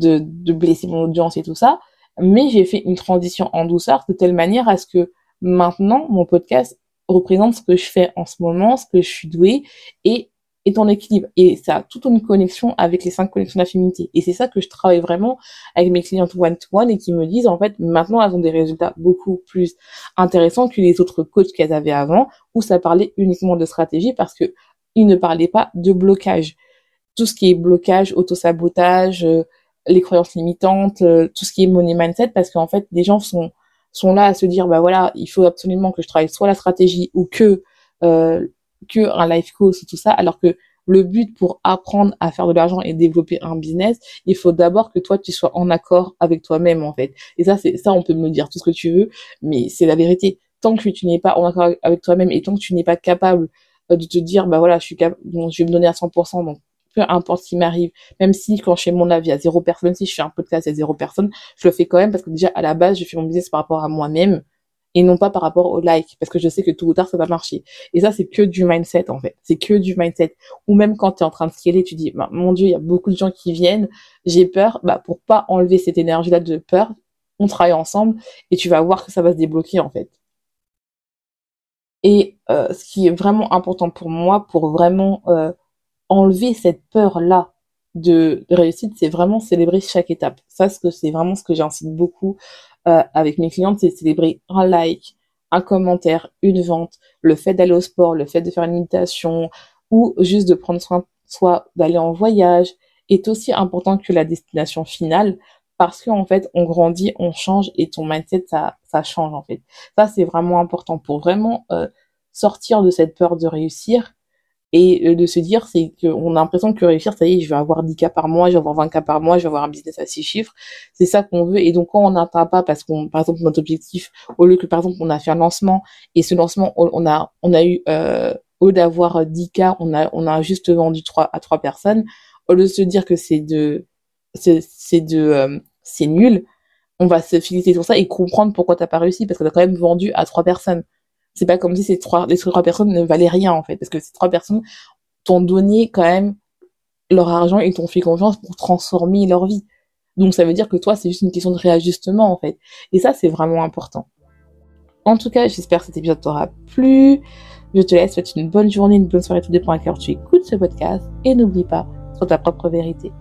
de, 0.01 0.21
de 0.23 0.53
blesser 0.53 0.87
mon 0.87 1.05
audience 1.05 1.37
et 1.37 1.43
tout 1.43 1.55
ça, 1.55 1.79
mais 2.19 2.49
j'ai 2.51 2.65
fait 2.65 2.83
une 2.85 2.97
transition 2.97 3.51
en 3.53 3.65
douceur 3.65 4.05
de 4.09 4.15
telle 4.15 4.35
manière 4.35 4.69
à 4.69 4.77
ce 4.77 4.87
que 4.87 5.13
maintenant, 5.41 6.07
mon 6.09 6.25
podcast 6.25 6.79
représente 7.09 7.55
ce 7.55 7.63
que 7.63 7.77
je 7.77 7.85
fais 7.85 8.13
en 8.17 8.27
ce 8.27 8.37
moment, 8.41 8.77
ce 8.77 8.87
que 8.93 9.03
je 9.03 9.09
suis 9.09 9.29
douée, 9.29 9.63
et 10.05 10.31
est 10.67 10.79
en 10.79 10.89
équilibre. 10.89 11.29
Et 11.37 11.57
ça 11.57 11.77
a 11.77 11.83
toute 11.83 12.05
une 12.05 12.21
connexion 12.21 12.75
avec 12.77 13.05
les 13.05 13.11
cinq 13.11 13.29
connexions 13.29 13.59
d'affinité. 13.59 14.11
Et 14.15 14.21
c'est 14.21 14.33
ça 14.33 14.49
que 14.49 14.61
je 14.61 14.69
travaille 14.69 15.01
vraiment 15.01 15.39
avec 15.75 15.91
mes 15.91 16.03
clientes 16.03 16.35
one-to-one 16.37 16.91
et 16.91 16.99
qui 16.99 17.13
me 17.13 17.27
disent, 17.27 17.47
en 17.47 17.59
fait, 17.59 17.79
maintenant, 17.79 18.21
elles 18.23 18.35
ont 18.35 18.41
des 18.41 18.51
résultats 18.51 18.93
beaucoup 18.97 19.41
plus 19.47 19.75
intéressants 20.17 20.69
que 20.69 20.81
les 20.81 21.01
autres 21.01 21.23
coachs 21.23 21.53
qu'elles 21.53 21.73
avaient 21.73 21.91
avant, 21.91 22.29
où 22.55 22.63
ça 22.63 22.79
parlait 22.79 23.15
uniquement 23.17 23.57
de 23.57 23.65
stratégie 23.65 24.13
parce 24.13 24.35
que 24.35 24.53
ils 24.95 25.07
ne 25.07 25.17
parlaient 25.17 25.49
pas 25.49 25.71
de 25.75 25.93
blocage. 25.93 26.57
Tout 27.17 27.27
ce 27.27 27.35
qui 27.35 27.51
est 27.51 27.55
blocage, 27.55 28.13
auto-sabotage, 28.13 29.25
euh, 29.25 29.45
les 29.91 30.01
croyances 30.01 30.35
limitantes, 30.35 31.03
euh, 31.03 31.29
tout 31.35 31.45
ce 31.45 31.53
qui 31.53 31.65
est 31.65 31.67
money 31.67 31.95
mindset, 31.95 32.29
parce 32.29 32.51
qu'en 32.51 32.67
fait, 32.69 32.87
des 32.93 33.05
gens 33.05 33.21
sont 33.21 33.51
sont 33.93 34.15
là 34.15 34.27
à 34.27 34.35
se 34.35 34.47
dire, 34.47 34.69
bah 34.69 34.81
voilà, 34.81 35.11
il 35.17 35.27
faut 35.27 35.45
absolument 35.45 35.93
que 35.93 36.03
je 36.03 36.09
travaille 36.09 36.29
soit 36.29 36.47
la 36.47 36.55
stratégie 36.55 37.11
ou 37.15 37.27
que 37.27 37.63
euh, 38.05 38.47
que 38.89 39.01
un 39.01 39.29
life 39.29 39.53
coach 39.53 39.83
et 39.83 39.87
tout 39.87 39.97
ça, 39.97 40.13
alors 40.13 40.39
que 40.39 40.57
le 40.87 41.03
but 41.03 41.37
pour 41.37 41.61
apprendre 41.65 42.15
à 42.21 42.33
faire 42.33 42.47
de 42.47 42.53
l'argent 42.53 42.81
et 42.81 42.95
développer 42.95 43.39
un 43.43 43.57
business, 43.57 43.99
il 44.27 44.37
faut 44.37 44.53
d'abord 44.53 44.93
que 44.93 44.99
toi 44.99 45.19
tu 45.19 45.33
sois 45.33 45.57
en 45.57 45.71
accord 45.71 46.17
avec 46.21 46.43
toi-même 46.43 46.83
en 46.83 46.95
fait. 46.95 47.15
Et 47.39 47.45
ça 47.45 47.57
c'est 47.57 47.77
ça 47.77 47.93
on 47.93 48.03
peut 48.03 48.15
me 48.15 48.31
dire 48.31 48.49
tout 48.49 48.59
ce 48.59 48.65
que 48.65 48.71
tu 48.71 48.91
veux, 48.93 49.11
mais 49.43 49.69
c'est 49.69 49.87
la 49.87 49.97
vérité. 49.97 50.39
Tant 50.61 50.77
que 50.77 50.89
tu 50.91 51.07
n'es 51.07 51.19
pas 51.19 51.37
en 51.37 51.47
accord 51.47 51.71
avec 51.83 52.03
toi-même 52.03 52.31
et 52.31 52.43
tant 52.43 52.55
que 52.55 52.61
tu 52.61 52.75
n'es 52.75 52.85
pas 52.85 52.97
capable 52.97 53.49
euh, 53.91 53.97
de 53.97 54.05
te 54.07 54.19
dire 54.19 54.47
bah 54.47 54.59
voilà, 54.59 54.79
je 54.79 54.85
suis 54.87 54.97
capable 54.97 55.21
je 55.25 55.63
vais 55.63 55.67
me 55.67 55.73
donner 55.73 55.87
à 55.87 55.93
100% 55.93 56.45
donc 56.45 56.59
peu 56.95 57.03
importe 57.09 57.45
ce 57.45 57.49
qui 57.51 57.57
m'arrive, 57.57 57.91
même 58.21 58.33
si 58.33 58.59
quand 58.59 58.77
je 58.77 58.83
fais 58.85 58.93
mon 58.93 59.11
avis 59.11 59.33
à 59.33 59.39
zéro 59.39 59.61
personne, 59.61 59.95
si 59.95 60.07
je 60.07 60.15
fais 60.15 60.23
un 60.23 60.31
podcast 60.31 60.67
à 60.67 60.75
zéro 60.75 60.95
personne, 60.95 61.31
je 61.57 61.69
le 61.69 61.73
fais 61.73 61.87
quand 61.87 61.99
même 61.99 62.11
parce 62.11 62.25
que 62.25 62.31
déjà 62.31 62.49
à 62.55 62.63
la 62.63 62.75
base, 62.75 62.99
je 62.99 63.05
fais 63.05 63.17
mon 63.17 63.25
business 63.25 63.49
par 63.49 63.61
rapport 63.61 63.85
à 63.85 63.89
moi-même 63.89 64.43
et 64.95 65.03
non 65.03 65.17
pas 65.17 65.31
par 65.31 65.43
rapport 65.43 65.67
au 65.67 65.81
like 65.81 66.17
parce 66.19 66.31
que 66.31 66.39
je 66.39 66.49
sais 66.49 66.63
que 66.63 66.71
tôt 66.71 66.87
ou 66.87 66.95
tard 66.95 67.09
ça 67.09 67.17
va 67.17 67.27
marcher. 67.27 67.65
Et 67.95 68.01
ça 68.01 68.13
c'est 68.13 68.27
que 68.27 68.43
du 68.43 68.65
mindset 68.65 69.11
en 69.11 69.21
fait. 69.21 69.37
C'est 69.43 69.57
que 69.57 69.75
du 69.75 69.95
mindset. 69.97 70.37
Ou 70.67 70.75
même 70.75 70.97
quand 70.97 71.13
tu 71.13 71.23
es 71.23 71.27
en 71.27 71.31
train 71.31 71.47
de 71.47 71.53
scaler 71.53 71.85
tu 71.85 71.95
dis 71.95 72.11
bah, 72.13 72.29
mon 72.33 72.53
dieu 72.53 72.67
il 72.67 72.71
y 72.71 72.75
a 72.75 72.79
beaucoup 72.81 73.11
de 73.11 73.17
gens 73.17 73.31
qui 73.31 73.53
viennent 73.53 73.89
j'ai 74.25 74.47
peur. 74.47 74.81
Bah 74.83 74.99
pour 75.05 75.21
pas 75.21 75.45
enlever 75.49 75.79
cette 75.79 75.99
énergie 75.99 76.31
là 76.31 76.41
de 76.41 76.57
peur 76.59 76.93
on 77.39 77.47
travaille 77.47 77.73
ensemble 77.73 78.21
et 78.51 78.57
tu 78.57 78.69
vas 78.69 78.81
voir 78.83 79.05
que 79.05 79.13
ça 79.13 79.23
va 79.23 79.33
se 79.33 79.37
débloquer 79.39 79.81
en 79.81 79.91
fait. 79.91 80.11
Et 82.03 82.39
euh, 82.51 82.73
ce 82.73 82.85
qui 82.85 83.07
est 83.07 83.11
vraiment 83.11 83.53
important 83.53 83.91
pour 83.91 84.09
moi 84.11 84.47
pour 84.47 84.71
vraiment 84.71 85.23
euh, 85.29 85.53
enlever 86.11 86.53
cette 86.53 86.83
peur 86.91 87.21
là 87.21 87.53
de, 87.95 88.45
de 88.49 88.55
réussite 88.55 88.93
c'est 88.97 89.09
vraiment 89.09 89.41
célébrer 89.41 89.81
chaque 89.81 90.11
étape 90.11 90.41
ça 90.47 90.69
c'est 90.69 91.11
vraiment 91.11 91.35
ce 91.35 91.43
que 91.43 91.55
j'incite 91.55 91.97
beaucoup 91.97 92.37
euh, 92.89 93.03
avec 93.13 93.39
mes 93.39 93.51
clientes, 93.51 93.81
c'est 93.81 93.91
célébrer 93.91 94.41
un 94.49 94.67
like, 94.67 95.17
un 95.51 95.61
commentaire, 95.61 96.31
une 96.43 96.63
vente, 96.63 96.95
le 97.21 97.35
fait 97.35 97.53
d'aller 97.53 97.73
au 97.73 97.81
sport, 97.83 98.15
le 98.15 98.25
fait 98.25 98.41
de 98.41 98.51
faire 98.51 98.65
une 98.65 98.73
méditation 98.73 99.51
ou 99.91 100.15
juste 100.19 100.49
de 100.49 100.55
prendre 100.55 100.81
soin 100.81 101.01
de 101.01 101.05
soi, 101.27 101.67
d'aller 101.77 101.99
en 101.99 102.13
voyage 102.13 102.69
est 103.11 103.29
aussi 103.29 103.53
important 103.53 103.99
que 103.99 104.13
la 104.13 104.25
destination 104.25 104.85
finale 104.85 105.39
parce 105.77 106.03
qu'en 106.03 106.25
fait 106.25 106.49
on 106.55 106.65
grandit, 106.65 107.13
on 107.19 107.33
change 107.33 107.71
et 107.77 107.91
ton 107.91 108.07
mindset 108.07 108.45
ça 108.49 108.79
ça 108.85 109.03
change 109.03 109.35
en 109.35 109.43
fait. 109.43 109.63
Ça 109.99 110.07
c'est 110.09 110.25
vraiment 110.25 110.61
important 110.61 110.99
pour 110.99 111.21
vraiment 111.21 111.67
euh, 111.73 111.89
sortir 112.33 112.83
de 112.83 112.91
cette 112.91 113.17
peur 113.17 113.37
de 113.37 113.47
réussir 113.47 114.15
et 114.73 115.09
euh, 115.09 115.15
de 115.15 115.27
se 115.27 115.41
dire 115.41 115.67
c'est 115.67 115.93
qu'on 116.01 116.37
a 116.37 116.41
l'impression 116.41 116.73
que 116.73 116.85
réussir 116.85 117.15
ça 117.15 117.27
y 117.27 117.39
est 117.39 117.41
je 117.41 117.49
vais 117.49 117.57
avoir 117.57 117.83
10 117.83 117.97
cas 117.97 118.11
par 118.11 118.29
mois 118.29 118.49
je 118.49 118.53
vais 118.55 118.59
avoir 118.59 118.75
20 118.77 118.89
cas 118.89 119.03
par 119.03 119.21
mois 119.21 119.39
je 119.39 119.43
vais 119.43 119.49
avoir 119.49 119.65
un 119.65 119.69
business 119.69 119.99
à 119.99 120.07
6 120.07 120.23
chiffres. 120.23 120.55
C'est 120.93 121.07
ça 121.07 121.23
qu'on 121.23 121.45
veut. 121.45 121.59
Et 121.59 121.73
donc 121.73 121.89
quand 121.91 122.05
on 122.05 122.11
n'atteint 122.11 122.47
pas 122.47 122.63
parce 122.63 122.85
qu'on 122.85 123.09
par 123.09 123.23
exemple 123.23 123.41
notre 123.43 123.59
objectif 123.59 124.13
au 124.39 124.47
lieu 124.47 124.57
que 124.57 124.67
par 124.67 124.81
exemple 124.81 124.97
on 125.01 125.11
a 125.11 125.19
fait 125.19 125.31
un 125.31 125.37
lancement 125.37 125.83
et 126.15 126.23
ce 126.23 126.35
lancement 126.35 126.73
on 126.77 127.07
a 127.07 127.33
on 127.43 127.53
a 127.55 127.65
eu 127.65 127.83
euh, 127.89 128.35
au 128.61 128.67
lieu 128.69 128.73
d'avoir 128.73 129.27
10 129.27 129.51
cas 129.51 129.77
on 129.81 129.95
a 129.95 130.11
on 130.13 130.27
a 130.27 130.43
juste 130.43 130.71
vendu 130.73 131.03
3 131.03 131.31
à 131.33 131.41
3 131.41 131.61
personnes 131.61 132.05
au 132.49 132.55
lieu 132.55 132.65
de 132.65 132.69
se 132.69 132.83
dire 132.83 133.05
que 133.05 133.17
c'est 133.17 133.41
de 133.41 133.87
c'est 134.35 134.61
c'est 134.63 135.01
de 135.01 135.19
euh, 135.19 135.59
c'est 135.83 136.07
nul 136.07 136.45
on 137.01 137.07
va 137.07 137.23
se 137.23 137.41
féliciter 137.41 137.73
sur 137.73 137.85
ça 137.85 137.97
et 137.97 138.07
comprendre 138.07 138.53
pourquoi 138.53 138.77
t'as 138.77 138.87
pas 138.87 138.99
réussi 138.99 139.27
parce 139.27 139.39
que 139.39 139.45
t'as 139.45 139.51
quand 139.51 139.61
même 139.61 139.77
vendu 139.77 140.13
à 140.15 140.25
3 140.27 140.45
personnes 140.45 140.85
c'est 141.35 141.47
pas 141.47 141.59
comme 141.59 141.77
si 141.77 141.83
ces 141.83 141.99
trois, 141.99 142.27
les 142.27 142.37
trois 142.37 142.63
personnes 142.63 142.93
ne 142.93 143.03
valaient 143.03 143.29
rien, 143.29 143.53
en 143.53 143.63
fait. 143.63 143.77
Parce 143.77 143.89
que 143.89 144.01
ces 144.01 144.13
trois 144.13 144.29
personnes 144.29 144.63
t'ont 145.25 145.41
donné 145.41 145.91
quand 145.91 146.03
même 146.03 146.37
leur 147.11 147.29
argent 147.29 147.59
et 147.59 147.73
t'ont 147.73 147.87
fait 147.87 148.01
confiance 148.01 148.41
pour 148.41 148.57
transformer 148.57 149.27
leur 149.27 149.47
vie. 149.47 149.65
Donc 150.17 150.35
ça 150.35 150.45
veut 150.45 150.53
dire 150.53 150.69
que 150.69 150.77
toi, 150.77 150.97
c'est 150.97 151.09
juste 151.09 151.23
une 151.23 151.33
question 151.33 151.51
de 151.51 151.57
réajustement, 151.57 152.33
en 152.33 152.37
fait. 152.37 152.59
Et 152.93 152.99
ça, 152.99 153.13
c'est 153.15 153.29
vraiment 153.29 153.63
important. 153.63 154.09
En 155.05 155.17
tout 155.17 155.31
cas, 155.31 155.49
j'espère 155.49 155.81
que 155.81 155.87
cet 155.87 155.97
épisode 155.97 156.21
t'aura 156.21 156.49
plu. 156.67 157.21
Je 157.75 157.83
te 157.83 157.95
laisse, 157.95 158.15
souhaite 158.15 158.35
une 158.37 158.51
bonne 158.51 158.71
journée, 158.71 158.97
une 158.97 159.07
bonne 159.07 159.23
soirée, 159.23 159.41
tout 159.41 159.53
dépend 159.53 159.73
à 159.73 159.79
quelle 159.79 159.91
heure 159.91 159.99
tu 159.99 160.11
écoutes 160.13 160.45
ce 160.45 160.57
podcast. 160.57 161.05
Et 161.25 161.35
n'oublie 161.35 161.65
pas, 161.65 161.87
sur 162.17 162.27
ta 162.27 162.39
propre 162.39 162.69
vérité. 162.69 163.13